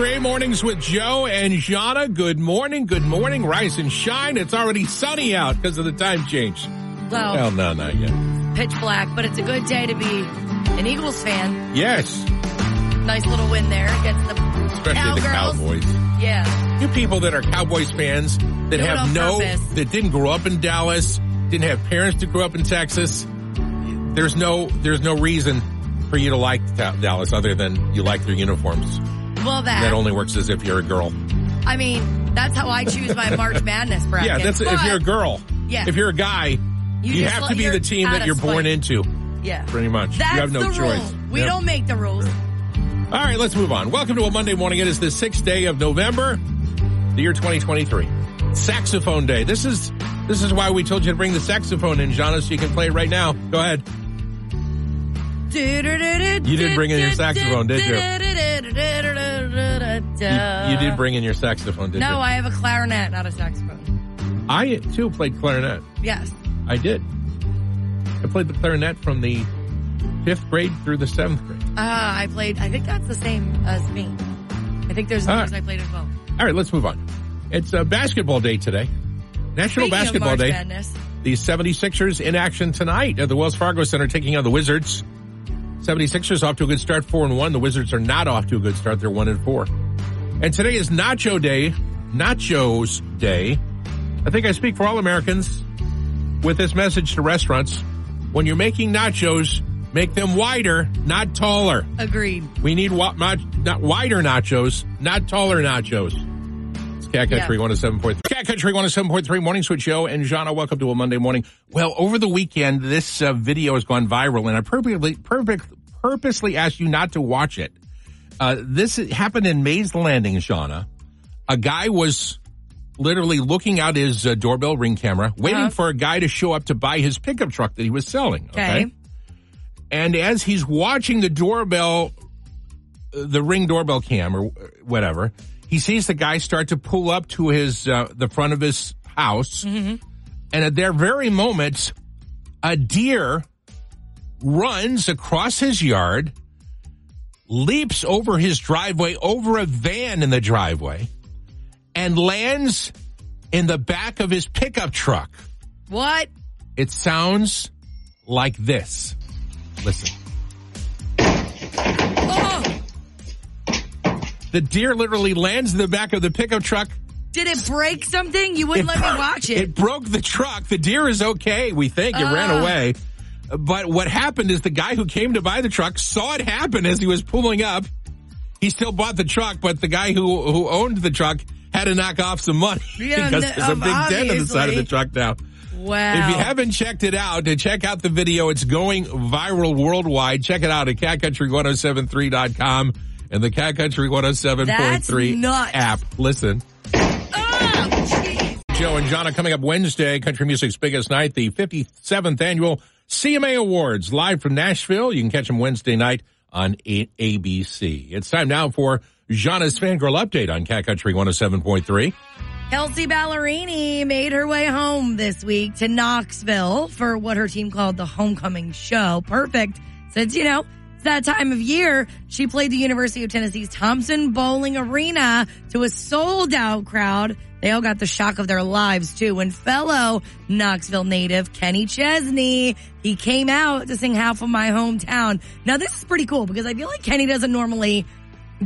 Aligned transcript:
Gray 0.00 0.18
mornings 0.18 0.64
with 0.64 0.80
Joe 0.80 1.26
and 1.26 1.52
Jahna. 1.52 2.08
Good 2.14 2.38
morning. 2.38 2.86
Good 2.86 3.02
morning. 3.02 3.44
Rise 3.44 3.76
and 3.76 3.92
shine. 3.92 4.38
It's 4.38 4.54
already 4.54 4.86
sunny 4.86 5.36
out 5.36 5.60
because 5.60 5.76
of 5.76 5.84
the 5.84 5.92
time 5.92 6.24
change. 6.24 6.66
Well, 7.10 7.34
Well, 7.34 7.50
no, 7.50 7.74
not 7.74 7.94
yet. 7.96 8.10
pitch 8.56 8.72
black, 8.80 9.14
but 9.14 9.26
it's 9.26 9.36
a 9.38 9.42
good 9.42 9.66
day 9.66 9.84
to 9.84 9.94
be 9.94 10.24
an 10.80 10.86
Eagles 10.86 11.22
fan. 11.22 11.76
Yes, 11.76 12.24
Nice 13.04 13.26
little 13.26 13.46
win 13.50 13.68
there 13.68 13.88
against 14.00 14.26
the 14.26 14.42
especially 14.72 15.20
the 15.20 15.26
Cowboys. 15.26 15.84
Yeah. 16.18 16.80
You 16.80 16.88
people 16.88 17.20
that 17.20 17.34
are 17.34 17.42
Cowboys 17.42 17.90
fans 17.90 18.38
that 18.38 18.70
Do 18.70 18.78
have 18.78 19.12
no, 19.14 19.38
purpose. 19.38 19.60
that 19.74 19.90
didn't 19.90 20.12
grow 20.12 20.30
up 20.30 20.46
in 20.46 20.62
Dallas, 20.62 21.20
didn't 21.50 21.64
have 21.68 21.84
parents 21.90 22.20
that 22.20 22.32
grew 22.32 22.42
up 22.42 22.54
in 22.54 22.62
Texas. 22.62 23.26
There's 24.14 24.34
no, 24.34 24.66
there's 24.68 25.02
no 25.02 25.18
reason 25.18 25.60
for 26.08 26.16
you 26.16 26.30
to 26.30 26.36
like 26.38 26.62
Dallas 26.74 27.34
other 27.34 27.54
than 27.54 27.92
you 27.94 28.02
like 28.02 28.24
their 28.24 28.34
uniforms. 28.34 28.98
Well, 29.44 29.62
that, 29.62 29.80
That 29.82 29.92
only 29.92 30.12
works 30.12 30.36
as 30.36 30.48
if 30.50 30.64
you're 30.64 30.78
a 30.80 30.82
girl. 30.82 31.12
I 31.66 31.76
mean, 31.76 32.34
that's 32.34 32.54
how 32.56 32.68
I 32.68 32.84
choose 32.84 33.14
my 33.14 33.34
March 33.36 33.62
Madness 33.64 34.04
bracket. 34.06 34.28
Yeah, 34.28 34.38
that's 34.38 34.60
if 34.60 34.82
you're 34.84 34.96
a 34.96 35.00
girl. 35.00 35.40
Yeah. 35.68 35.84
If 35.88 35.96
you're 35.96 36.10
a 36.10 36.14
guy, 36.14 36.58
you, 37.02 37.14
just 37.22 37.34
have 37.34 37.48
to 37.48 37.56
be 37.56 37.68
the 37.68 37.80
team 37.80 38.10
that 38.10 38.26
you're 38.26 38.34
born 38.34 38.66
into, 38.66 39.02
Yeah. 39.42 39.64
pretty 39.66 39.88
much. 39.88 40.18
That's 40.18 40.34
you 40.34 40.40
have 40.40 40.52
no 40.52 40.60
the 40.68 40.74
choice. 40.76 41.00
rule. 41.12 41.20
We 41.30 41.40
Yep. 41.40 41.48
don't 41.48 41.64
make 41.64 41.86
the 41.86 41.96
rules. 41.96 42.26
All 42.26 43.18
right, 43.24 43.38
let's 43.38 43.56
move 43.56 43.72
on. 43.72 43.90
Welcome 43.90 44.16
to 44.16 44.24
a 44.24 44.30
Monday 44.30 44.54
morning. 44.54 44.78
It 44.78 44.86
is 44.88 45.00
the 45.00 45.10
sixth 45.10 45.44
day 45.44 45.64
of 45.64 45.78
November, 45.80 46.38
the 47.16 47.22
year 47.22 47.32
2023. 47.32 48.06
Saxophone 48.54 49.26
day. 49.26 49.44
This 49.44 49.64
is 49.64 49.92
this 50.28 50.42
is 50.42 50.52
why 50.52 50.70
we 50.70 50.84
told 50.84 51.04
you 51.04 51.12
to 51.12 51.16
bring 51.16 51.32
the 51.32 51.40
saxophone 51.40 51.98
in, 52.00 52.12
Jahna, 52.12 52.40
so 52.42 52.50
you 52.50 52.58
can 52.58 52.70
play 52.72 52.86
it 52.86 52.92
right 52.92 53.08
now. 53.08 53.32
Go 53.32 53.58
ahead. 53.60 53.82
You 55.52 56.56
didn't 56.56 56.76
bring 56.76 56.90
in 56.90 57.00
your 57.00 57.12
saxophone, 57.12 57.66
did 57.66 57.84
you? 57.86 57.94
You, 60.20 60.72
you 60.74 60.78
did 60.90 60.96
bring 60.96 61.14
in 61.14 61.22
your 61.22 61.34
saxophone, 61.34 61.90
didn't 61.90 62.02
you? 62.04 62.08
No. 62.10 62.20
I 62.20 62.32
have 62.32 62.46
a 62.46 62.50
clarinet, 62.50 63.12
not 63.12 63.26
a 63.26 63.32
saxophone. 63.32 64.46
I 64.48 64.76
too 64.76 65.10
played 65.10 65.38
clarinet. 65.40 65.82
Yes. 66.02 66.30
I 66.68 66.76
did. 66.76 67.02
I 68.22 68.26
played 68.26 68.48
the 68.48 68.54
clarinet 68.54 68.98
from 68.98 69.20
the 69.20 69.44
fifth 70.24 70.48
grade 70.50 70.72
through 70.84 70.98
the 70.98 71.06
seventh 71.06 71.44
grade. 71.46 71.62
Ah, 71.76 72.18
I 72.18 72.26
played. 72.26 72.58
I 72.58 72.68
think 72.68 72.84
that's 72.86 73.06
the 73.08 73.14
same 73.14 73.54
as 73.66 73.86
me. 73.90 74.08
I 74.88 74.92
think 74.94 75.08
there's 75.08 75.26
Ah. 75.28 75.38
others 75.38 75.52
I 75.52 75.60
played 75.60 75.80
as 75.80 75.90
well. 75.90 76.06
All 76.38 76.46
right, 76.46 76.54
let's 76.54 76.72
move 76.72 76.84
on. 76.84 77.04
It's 77.50 77.72
a 77.72 77.84
basketball 77.84 78.40
day 78.40 78.56
today. 78.56 78.88
National 79.56 79.86
Speaking 79.86 79.90
Basketball 79.90 80.36
Day. 80.36 80.50
Madness, 80.50 80.92
The 81.22 81.32
76ers 81.34 82.20
in 82.20 82.34
action 82.34 82.72
tonight 82.72 83.18
at 83.18 83.28
the 83.28 83.36
Wells 83.36 83.54
Fargo 83.54 83.84
Center 83.84 84.06
taking 84.06 84.36
on 84.36 84.44
the 84.44 84.50
Wizards. 84.50 85.02
76ers 85.80 86.42
off 86.42 86.56
to 86.56 86.64
a 86.64 86.66
good 86.66 86.80
start, 86.80 87.04
4 87.04 87.24
and 87.26 87.36
1. 87.36 87.52
The 87.52 87.58
Wizards 87.58 87.92
are 87.92 87.98
not 88.00 88.28
off 88.28 88.46
to 88.48 88.56
a 88.56 88.60
good 88.60 88.76
start. 88.76 89.00
They're 89.00 89.10
1 89.10 89.28
and 89.28 89.42
4. 89.44 89.66
And 90.42 90.54
today 90.54 90.76
is 90.76 90.88
Nacho 90.88 91.40
Day, 91.40 91.74
Nachos 92.14 93.02
Day. 93.18 93.58
I 94.24 94.30
think 94.30 94.46
I 94.46 94.52
speak 94.52 94.74
for 94.76 94.84
all 94.84 94.98
Americans 94.98 95.62
with 96.42 96.56
this 96.56 96.74
message 96.74 97.14
to 97.16 97.22
restaurants. 97.22 97.78
When 98.32 98.46
you're 98.46 98.56
making 98.56 98.92
nachos, 98.92 99.60
make 99.92 100.14
them 100.14 100.36
wider, 100.36 100.88
not 101.04 101.34
taller. 101.34 101.84
agreed. 101.98 102.44
We 102.62 102.74
need 102.74 102.90
wa- 102.90 103.12
not, 103.12 103.38
not 103.58 103.82
wider 103.82 104.22
nachos, 104.22 104.84
not 104.98 105.28
taller 105.28 105.62
nachos. 105.62 106.14
It's 106.96 107.08
Cat 107.08 107.28
Country 107.28 107.58
107.3. 107.58 108.22
Cat 108.26 108.46
Country 108.46 108.72
107.3 108.72 109.42
Morning 109.42 109.62
Switch 109.62 109.82
Show 109.82 110.06
and 110.06 110.24
Jahna, 110.24 110.54
welcome 110.54 110.78
to 110.78 110.90
a 110.90 110.94
Monday 110.94 111.18
morning. 111.18 111.44
Well, 111.70 111.94
over 111.98 112.18
the 112.18 112.28
weekend, 112.28 112.80
this 112.80 113.20
uh, 113.20 113.34
video 113.34 113.74
has 113.74 113.84
gone 113.84 114.08
viral 114.08 114.48
and 114.48 114.56
I 114.56 114.62
purposely 116.02 116.56
asked 116.56 116.80
you 116.80 116.88
not 116.88 117.12
to 117.12 117.20
watch 117.20 117.58
it. 117.58 117.72
Uh, 118.40 118.56
this 118.58 118.96
happened 118.96 119.46
in 119.46 119.62
Mays 119.62 119.94
Landing, 119.94 120.36
Jahna. 120.36 120.86
A 121.48 121.56
guy 121.58 121.90
was 121.90 122.38
literally 122.98 123.38
looking 123.38 123.78
out 123.78 123.96
his 123.96 124.26
uh, 124.26 124.34
doorbell 124.34 124.76
ring 124.76 124.96
camera, 124.96 125.32
waiting 125.36 125.58
Uh-huh. 125.60 125.70
for 125.70 125.88
a 125.88 125.94
guy 125.94 126.20
to 126.20 126.28
show 126.28 126.52
up 126.52 126.64
to 126.66 126.74
buy 126.74 126.98
his 127.00 127.18
pickup 127.18 127.50
truck 127.50 127.74
that 127.74 127.82
he 127.82 127.90
was 127.90 128.06
selling. 128.06 128.48
Okay. 128.50 128.92
And 129.90 130.16
as 130.16 130.42
he's 130.42 130.64
watching 130.66 131.20
the 131.20 131.28
doorbell, 131.28 132.12
the 133.12 133.42
ring 133.42 133.66
doorbell 133.66 134.00
cam 134.00 134.34
or 134.36 134.44
whatever, 134.84 135.32
he 135.68 135.78
sees 135.78 136.06
the 136.06 136.14
guy 136.14 136.38
start 136.38 136.68
to 136.68 136.76
pull 136.76 137.10
up 137.10 137.26
to 137.28 137.48
his, 137.48 137.86
uh, 137.88 138.08
the 138.14 138.28
front 138.28 138.52
of 138.54 138.60
his 138.60 138.94
house. 139.04 139.64
And 139.64 140.00
at 140.52 140.74
their 140.74 140.92
very 140.92 141.28
moment, 141.30 141.92
a 142.62 142.76
deer 142.76 143.44
runs 144.42 145.08
across 145.08 145.58
his 145.58 145.82
yard, 145.82 146.32
leaps 147.50 148.04
over 148.04 148.38
his 148.38 148.58
driveway, 148.58 149.16
over 149.20 149.58
a 149.58 149.66
van 149.66 150.22
in 150.22 150.30
the 150.30 150.40
driveway, 150.40 151.06
and 151.94 152.16
lands 152.16 152.92
in 153.52 153.66
the 153.66 153.76
back 153.76 154.20
of 154.20 154.30
his 154.30 154.46
pickup 154.46 154.92
truck. 154.92 155.28
What? 155.88 156.28
It 156.76 156.90
sounds 156.92 157.70
like 158.26 158.56
this. 158.56 159.16
Listen. 159.84 160.08
Oh, 161.18 162.82
The 164.52 164.60
deer 164.60 164.94
literally 164.94 165.34
lands 165.34 165.72
in 165.72 165.78
the 165.78 165.88
back 165.88 166.12
of 166.12 166.22
the 166.22 166.30
pickup 166.30 166.62
truck. 166.62 166.88
did 167.32 167.46
it 167.46 167.64
break 167.66 168.04
something? 168.04 168.56
You 168.56 168.66
wouldn't 168.66 168.88
let 168.88 168.98
me 168.98 169.18
watch 169.18 169.50
It 169.50 169.58
it. 169.58 169.74
broke 169.74 170.04
the 170.04 170.20
truck. 170.20 170.66
The 170.68 170.78
deer 170.78 171.08
is 171.08 171.22
okay, 171.22 171.70
we 171.72 171.88
think. 171.88 172.16
It 172.16 172.24
ran 172.24 172.50
Ah. 172.50 172.60
away. 172.60 172.94
But 173.58 173.86
what 173.86 174.06
happened 174.08 174.50
is 174.50 174.60
the 174.60 174.70
guy 174.70 174.94
who 174.94 175.06
came 175.06 175.34
to 175.34 175.42
buy 175.42 175.60
the 175.60 175.68
truck 175.68 175.98
saw 175.98 176.34
it 176.34 176.40
happen 176.42 176.86
as 176.86 176.98
he 176.98 177.06
was 177.06 177.22
pulling 177.22 177.62
up. 177.62 177.84
He 178.60 178.70
still 178.70 178.92
bought 178.92 179.16
the 179.16 179.24
truck, 179.24 179.58
but 179.60 179.80
the 179.80 179.88
guy 179.88 180.12
who, 180.12 180.42
who 180.52 180.68
owned 180.68 180.98
the 180.98 181.10
truck 181.10 181.40
had 181.72 181.84
to 181.84 181.94
knock 181.94 182.18
off 182.18 182.40
some 182.40 182.56
money 182.56 182.80
Yeah, 182.98 183.28
because 183.28 183.44
there's 183.44 183.68
a 183.68 183.72
um, 183.72 183.80
big 183.80 183.94
dent 184.08 184.30
on 184.30 184.38
the 184.38 184.46
side 184.46 184.68
of 184.68 184.74
the 184.76 184.84
truck 184.84 185.14
now. 185.14 185.36
Wow. 185.74 186.12
If 186.12 186.36
you 186.36 186.42
haven't 186.42 186.72
checked 186.72 187.04
it 187.04 187.14
out, 187.14 187.46
to 187.46 187.56
check 187.56 187.84
out 187.84 188.02
the 188.02 188.10
video, 188.10 188.50
it's 188.50 188.64
going 188.64 189.06
viral 189.06 189.74
worldwide. 189.74 190.44
Check 190.44 190.62
it 190.62 190.70
out 190.70 190.88
at 190.88 190.96
catcountry1073.com 190.96 192.92
and 193.30 193.42
the 193.42 193.50
Cat 193.50 193.76
Country 193.76 194.08
107.3 194.08 195.70
app. 195.72 196.00
Listen. 196.18 196.62
Oh. 196.94 198.60
Joe 198.74 198.96
and 198.96 199.06
Jahna 199.06 199.34
coming 199.34 199.52
up 199.52 199.60
Wednesday, 199.60 200.20
country 200.20 200.46
music's 200.46 200.76
biggest 200.76 201.10
night, 201.10 201.34
the 201.34 201.50
57th 201.50 202.40
annual 202.40 202.80
CMA 203.10 203.58
Awards, 203.58 204.12
live 204.12 204.40
from 204.40 204.54
Nashville. 204.54 205.12
You 205.12 205.20
can 205.20 205.32
catch 205.32 205.48
them 205.48 205.58
Wednesday 205.58 205.96
night 205.96 206.22
on 206.52 206.76
ABC. 206.86 208.12
It's 208.12 208.30
time 208.30 208.46
now 208.46 208.70
for 208.70 209.02
Jahna's 209.28 209.80
Fangirl 209.80 210.16
Update 210.16 210.48
on 210.48 210.64
Cat 210.64 210.86
Country 210.86 211.12
107.3. 211.12 212.14
Kelsea 212.70 213.08
Ballerini 213.08 214.06
made 214.06 214.30
her 214.30 214.46
way 214.46 214.66
home 214.66 215.16
this 215.16 215.42
week 215.42 215.74
to 215.74 215.88
Knoxville 215.88 216.86
for 216.86 217.18
what 217.18 217.36
her 217.36 217.48
team 217.48 217.72
called 217.72 217.96
the 217.96 218.06
homecoming 218.06 218.70
show. 218.70 219.24
Perfect. 219.26 219.80
Since, 220.12 220.36
you 220.36 220.44
know, 220.44 220.64
it's 220.94 221.02
that 221.02 221.24
time 221.24 221.50
of 221.50 221.60
year, 221.60 222.06
she 222.28 222.46
played 222.46 222.70
the 222.70 222.76
University 222.76 223.24
of 223.24 223.30
Tennessee's 223.30 223.70
Thompson 223.70 224.30
Boling 224.30 224.76
Arena 224.76 225.48
to 225.70 225.82
a 225.82 225.88
sold 225.88 226.54
out 226.54 226.84
crowd. 226.84 227.36
They 227.60 227.70
all 227.70 227.80
got 227.80 227.98
the 227.98 228.06
shock 228.06 228.38
of 228.38 228.46
their 228.46 228.62
lives 228.62 229.14
too. 229.14 229.34
When 229.34 229.50
fellow 229.50 230.22
Knoxville 230.48 231.04
native 231.04 231.52
Kenny 231.52 231.86
Chesney, 231.86 232.76
he 233.02 233.16
came 233.16 233.48
out 233.48 233.88
to 233.88 233.96
sing 233.96 234.14
half 234.14 234.42
of 234.42 234.48
my 234.48 234.70
hometown. 234.70 235.40
Now 235.64 235.76
this 235.76 235.96
is 235.96 236.04
pretty 236.04 236.26
cool 236.26 236.46
because 236.46 236.66
I 236.66 236.74
feel 236.74 236.88
like 236.88 237.02
Kenny 237.02 237.26
doesn't 237.26 237.52
normally 237.52 238.06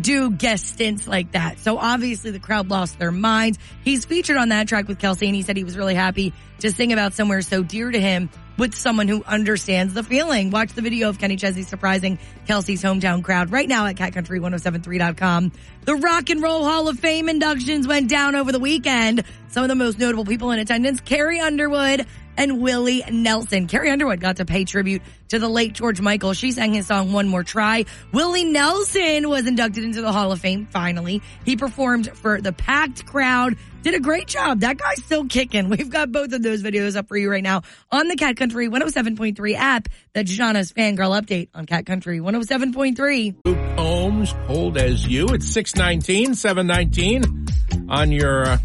do 0.01 0.31
guest 0.31 0.67
stints 0.67 1.07
like 1.07 1.33
that. 1.33 1.59
So 1.61 1.79
obviously 1.79 2.31
the 2.33 2.41
crowd 2.41 2.69
lost 2.69 2.99
their 2.99 3.13
minds. 3.13 3.59
He's 3.85 4.05
featured 4.05 4.37
on 4.37 4.49
that 4.49 4.69
track 4.69 4.89
with 4.89 4.99
Kelsea 4.99 5.27
and 5.27 5.37
he 5.37 5.43
said 5.43 5.57
he 5.57 5.65
was 5.65 5.77
really 5.77 5.95
happy 5.95 6.33
to 6.61 6.71
sing 6.71 6.93
about 6.93 7.15
somewhere 7.15 7.43
so 7.43 7.63
dear 7.63 7.91
to 7.91 8.01
him 8.01 8.29
with 8.57 8.75
someone 8.75 9.09
who 9.09 9.23
understands 9.25 9.95
the 9.95 10.03
feeling. 10.03 10.51
Watch 10.51 10.73
the 10.73 10.83
video 10.83 11.09
of 11.09 11.19
Kenny 11.19 11.37
Chesney 11.37 11.63
surprising 11.63 12.19
Kelsea's 12.47 12.83
hometown 12.83 13.23
crowd 13.23 13.51
right 13.51 13.69
now 13.69 13.87
at 13.87 13.97
catcountry1073.com. 13.97 15.53
The 15.85 15.95
Rock 15.97 16.31
and 16.31 16.43
Roll 16.43 16.65
Hall 16.65 16.89
of 16.89 16.99
Fame 16.99 17.29
inductions 17.29 17.87
went 17.87 18.09
down 18.09 18.35
over 18.35 18.53
the 18.53 18.59
weekend. 18.59 19.25
Some 19.49 19.65
of 19.65 19.69
the 19.69 19.75
most 19.75 19.99
notable 19.99 20.25
people 20.25 20.51
in 20.51 20.59
attendance, 20.59 21.01
Carrie 21.01 21.41
Underwood, 21.41 22.07
and 22.37 22.61
Willie 22.61 23.03
Nelson. 23.11 23.67
Carrie 23.67 23.91
Underwood 23.91 24.21
got 24.21 24.37
to 24.37 24.45
pay 24.45 24.65
tribute 24.65 25.03
to 25.29 25.39
the 25.39 25.49
late 25.49 25.73
George 25.73 26.01
Michael. 26.01 26.33
She 26.35 26.53
sang 26.53 26.75
his 26.75 26.87
song 26.87 27.13
One 27.13 27.29
More 27.29 27.43
Try. 27.45 27.85
Willie 28.13 28.45
Nelson 28.45 29.29
was 29.29 29.47
inducted 29.47 29.85
into 29.85 30.03
the 30.03 30.13
Hall 30.13 30.33
of 30.33 30.41
Fame 30.41 30.67
finally. 30.67 31.23
He 31.45 31.57
performed 31.57 32.11
for 32.17 32.41
the 32.41 32.53
packed 32.53 33.07
crowd. 33.07 33.57
Did 33.83 33.95
a 33.95 34.01
great 34.01 34.27
job. 34.27 34.61
That 34.61 34.79
guy's 34.79 35.05
still 35.05 35.27
kicking. 35.27 35.69
We've 35.71 35.91
got 35.91 36.11
both 36.11 36.33
of 36.33 36.43
those 36.43 36.63
videos 36.63 36.97
up 36.97 37.07
for 37.09 37.17
you 37.17 37.31
right 37.31 37.43
now 37.43 37.63
on 37.93 38.09
the 38.09 38.17
Cat 38.17 38.37
Country 38.37 38.69
107.3 38.69 39.55
app. 39.57 39.89
That's 40.15 40.31
Jahna's 40.31 40.73
fangirl 40.73 41.21
update 41.21 41.49
on 41.55 41.67
Cat 41.67 41.85
Country 41.85 42.19
107.3. 42.21 43.37
Luke 43.45 43.59
Combs, 43.77 44.35
cold 44.47 44.79
as 44.79 45.07
you. 45.07 45.27
It's 45.29 45.47
619, 45.49 46.35
719 46.35 47.47
on 47.91 48.11
your, 48.13 48.47
uh, 48.47 48.59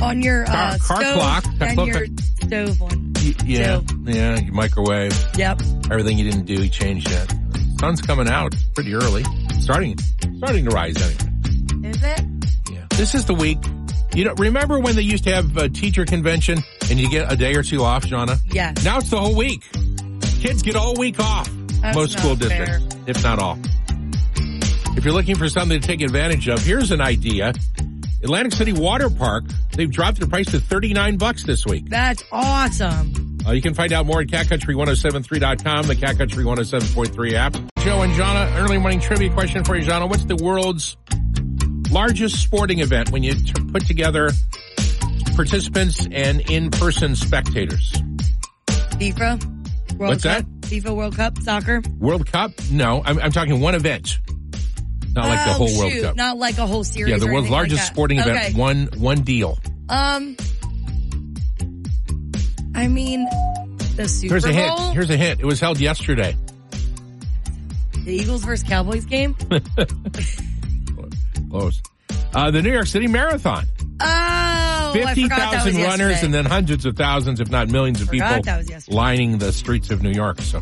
On 0.00 0.22
your 0.22 0.44
Car- 0.46 0.56
uh, 0.56 0.78
car 0.78 0.96
stove 1.02 1.14
clock. 1.14 1.44
and 1.60 1.86
your 1.86 2.06
stove 2.42 2.80
one. 2.80 3.03
Yeah, 3.44 3.78
So- 3.80 3.84
yeah, 4.06 4.38
your 4.40 4.52
microwave, 4.54 5.12
Yep. 5.36 5.62
everything 5.90 6.18
you 6.18 6.24
didn't 6.30 6.44
do, 6.46 6.54
you 6.62 6.68
changed 6.68 7.10
it. 7.10 7.32
Sun's 7.80 8.00
coming 8.00 8.28
out 8.28 8.54
pretty 8.74 8.94
early. 8.94 9.24
Starting, 9.60 9.98
starting 10.38 10.64
to 10.66 10.70
rise 10.70 10.96
anyway. 10.96 11.88
Is 11.90 12.02
it? 12.02 12.24
Yeah. 12.70 12.78
This 12.90 13.14
is 13.14 13.24
the 13.24 13.34
week. 13.34 13.58
You 14.14 14.24
know, 14.24 14.34
remember 14.34 14.78
when 14.78 14.94
they 14.96 15.02
used 15.02 15.24
to 15.24 15.34
have 15.34 15.56
a 15.56 15.68
teacher 15.68 16.04
convention 16.04 16.62
and 16.88 17.00
you 17.00 17.10
get 17.10 17.32
a 17.32 17.36
day 17.36 17.54
or 17.56 17.62
two 17.62 17.82
off, 17.82 18.04
Jahna? 18.04 18.38
Yes. 18.52 18.84
Now 18.84 18.98
it's 18.98 19.10
the 19.10 19.18
whole 19.18 19.34
week. 19.34 19.62
Kids 20.40 20.62
get 20.62 20.76
all 20.76 20.94
week 20.94 21.18
off. 21.18 21.50
That's 21.82 21.96
Most 21.96 22.18
school 22.18 22.36
fair. 22.36 22.48
districts, 22.66 22.96
if 23.06 23.22
not 23.24 23.38
all. 23.38 23.58
If 24.96 25.04
you're 25.04 25.14
looking 25.14 25.34
for 25.36 25.48
something 25.48 25.80
to 25.80 25.86
take 25.86 26.00
advantage 26.02 26.48
of, 26.48 26.64
here's 26.64 26.90
an 26.92 27.00
idea. 27.00 27.52
Atlantic 28.24 28.52
City 28.54 28.72
Water 28.72 29.10
Park, 29.10 29.44
they've 29.76 29.90
dropped 29.90 30.18
their 30.18 30.28
price 30.28 30.46
to 30.50 30.58
39 30.58 31.18
bucks 31.18 31.44
this 31.44 31.66
week. 31.66 31.88
That's 31.90 32.24
awesome. 32.32 33.38
Uh, 33.46 33.52
you 33.52 33.60
can 33.60 33.74
find 33.74 33.92
out 33.92 34.06
more 34.06 34.22
at 34.22 34.28
catcountry1073.com, 34.28 35.86
the 35.86 35.94
Cat 35.94 36.16
Country 36.16 36.42
107.3 36.44 37.32
app. 37.34 37.52
Joe 37.80 38.00
and 38.00 38.14
Jahna, 38.14 38.56
early 38.58 38.78
morning 38.78 39.00
trivia 39.00 39.30
question 39.30 39.62
for 39.62 39.76
you, 39.76 39.84
Jahna. 39.84 40.08
What's 40.08 40.24
the 40.24 40.36
world's 40.36 40.96
largest 41.90 42.42
sporting 42.42 42.80
event 42.80 43.10
when 43.10 43.22
you 43.22 43.34
t- 43.34 43.52
put 43.70 43.86
together 43.86 44.30
participants 45.36 46.08
and 46.10 46.40
in-person 46.50 47.16
spectators? 47.16 47.92
FIFA 48.66 49.44
World 49.98 50.10
What's 50.10 50.24
Cup. 50.24 50.44
FIFA 50.62 50.96
World 50.96 51.16
Cup 51.16 51.38
soccer. 51.40 51.82
World 51.98 52.26
Cup? 52.32 52.52
No, 52.70 53.02
I'm, 53.04 53.18
I'm 53.18 53.32
talking 53.32 53.60
one 53.60 53.74
event. 53.74 54.18
Not 55.14 55.28
like 55.28 55.44
the 55.44 55.50
Oh, 55.50 55.54
whole 55.54 55.78
World 55.78 55.92
Cup. 56.02 56.16
Not 56.16 56.38
like 56.38 56.58
a 56.58 56.66
whole 56.66 56.84
series. 56.84 57.10
yeah, 57.12 57.18
the 57.18 57.26
or 57.28 57.32
world's 57.34 57.48
like 57.48 57.52
largest 57.58 57.82
that. 57.82 57.92
sporting 57.92 58.18
event, 58.18 58.38
Okay. 58.38 58.52
one, 58.54 58.88
one 58.98 59.22
deal. 59.22 59.58
Um, 59.88 60.36
I 62.74 62.88
mean, 62.88 63.26
the 63.96 64.08
Super 64.08 64.34
Here's 64.34 64.44
a 64.44 64.48
Bowl, 64.48 64.56
hint. 64.78 64.94
Here's 64.94 65.10
a 65.10 65.16
hint. 65.16 65.40
It 65.40 65.46
was 65.46 65.60
held 65.60 65.78
yesterday. 65.78 66.36
the 68.04 68.12
Eagles 68.12 68.44
versus 68.44 68.68
Cowboys 68.68 69.04
game. 69.04 69.34
Close. 71.50 71.80
Uh, 72.34 72.50
the 72.50 72.62
New 72.62 72.72
York 72.72 72.86
City 72.86 73.06
Marathon. 73.06 73.66
Oh, 74.00 74.90
Fifty 74.92 75.22
forgot 75.22 75.38
that 75.52 75.64
was 75.64 75.74
thousand 75.74 75.82
runners 75.82 76.10
yesterday. 76.10 76.24
and 76.26 76.34
then 76.34 76.44
hundreds 76.46 76.84
of 76.84 76.96
thousands, 76.96 77.40
if 77.40 77.48
not 77.50 77.68
millions 77.68 78.00
of 78.00 78.10
people 78.10 78.28
that 78.42 78.58
was 78.58 78.68
yesterday. 78.68 78.96
lining 78.96 79.38
the 79.38 79.52
streets 79.52 79.90
of 79.90 80.02
New 80.02 80.10
York. 80.10 80.40
So 80.40 80.60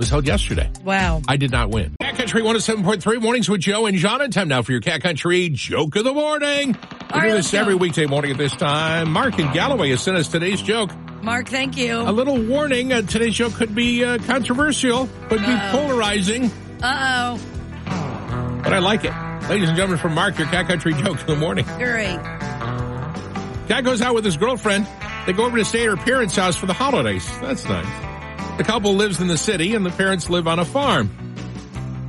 was 0.00 0.08
held 0.10 0.26
yesterday. 0.26 0.68
wow. 0.82 1.20
I 1.28 1.36
did 1.36 1.50
not 1.52 1.70
win. 1.70 1.94
Cat 2.00 2.16
Country 2.16 2.42
107.3 2.42 3.20
mornings 3.22 3.48
with 3.48 3.60
Joe 3.60 3.86
and 3.86 3.96
Jahna. 3.96 4.30
Time 4.32 4.48
now 4.48 4.62
for 4.62 4.72
your 4.72 4.80
Cat 4.80 5.02
Country 5.02 5.50
joke 5.50 5.94
of 5.96 6.04
the 6.04 6.12
morning. 6.14 6.68
We 6.68 6.74
right, 6.74 7.28
do 7.28 7.34
let's 7.34 7.46
this 7.46 7.52
go. 7.52 7.58
every 7.60 7.74
weekday 7.74 8.06
morning 8.06 8.30
at 8.32 8.38
this 8.38 8.52
time. 8.56 9.10
Mark 9.12 9.38
in 9.38 9.52
Galloway 9.52 9.90
has 9.90 10.00
sent 10.02 10.16
us 10.16 10.28
today's 10.28 10.62
joke. 10.62 10.90
Mark, 11.22 11.48
thank 11.48 11.76
you. 11.76 12.00
A 12.00 12.10
little 12.12 12.42
warning, 12.42 12.92
uh, 12.94 13.02
today's 13.02 13.34
joke 13.34 13.52
could 13.54 13.74
be 13.74 14.02
uh, 14.02 14.16
controversial, 14.24 15.06
could 15.28 15.40
be 15.40 15.44
Uh-oh. 15.44 15.70
polarizing, 15.72 16.50
Uh 16.82 17.36
oh. 17.36 18.60
but 18.64 18.72
I 18.72 18.78
like 18.78 19.04
it. 19.04 19.12
Ladies 19.50 19.68
and 19.68 19.76
gentlemen, 19.76 19.98
from 19.98 20.14
Mark, 20.14 20.38
your 20.38 20.46
Cat 20.48 20.66
Country 20.66 20.94
joke 20.94 21.20
of 21.20 21.26
the 21.26 21.36
morning. 21.36 21.66
Great. 21.76 22.16
Guy 23.68 23.82
goes 23.82 24.00
out 24.00 24.14
with 24.14 24.24
his 24.24 24.36
girlfriend. 24.38 24.86
They 25.26 25.34
go 25.34 25.44
over 25.44 25.58
to 25.58 25.64
stay 25.64 25.82
at 25.82 25.90
her 25.90 25.96
parents' 25.96 26.36
house 26.36 26.56
for 26.56 26.64
the 26.66 26.72
holidays. 26.72 27.28
That's 27.42 27.64
nice. 27.68 27.86
The 28.60 28.64
couple 28.64 28.92
lives 28.92 29.22
in 29.22 29.26
the 29.26 29.38
city 29.38 29.74
and 29.74 29.86
the 29.86 29.90
parents 29.90 30.28
live 30.28 30.46
on 30.46 30.58
a 30.58 30.66
farm. 30.66 31.08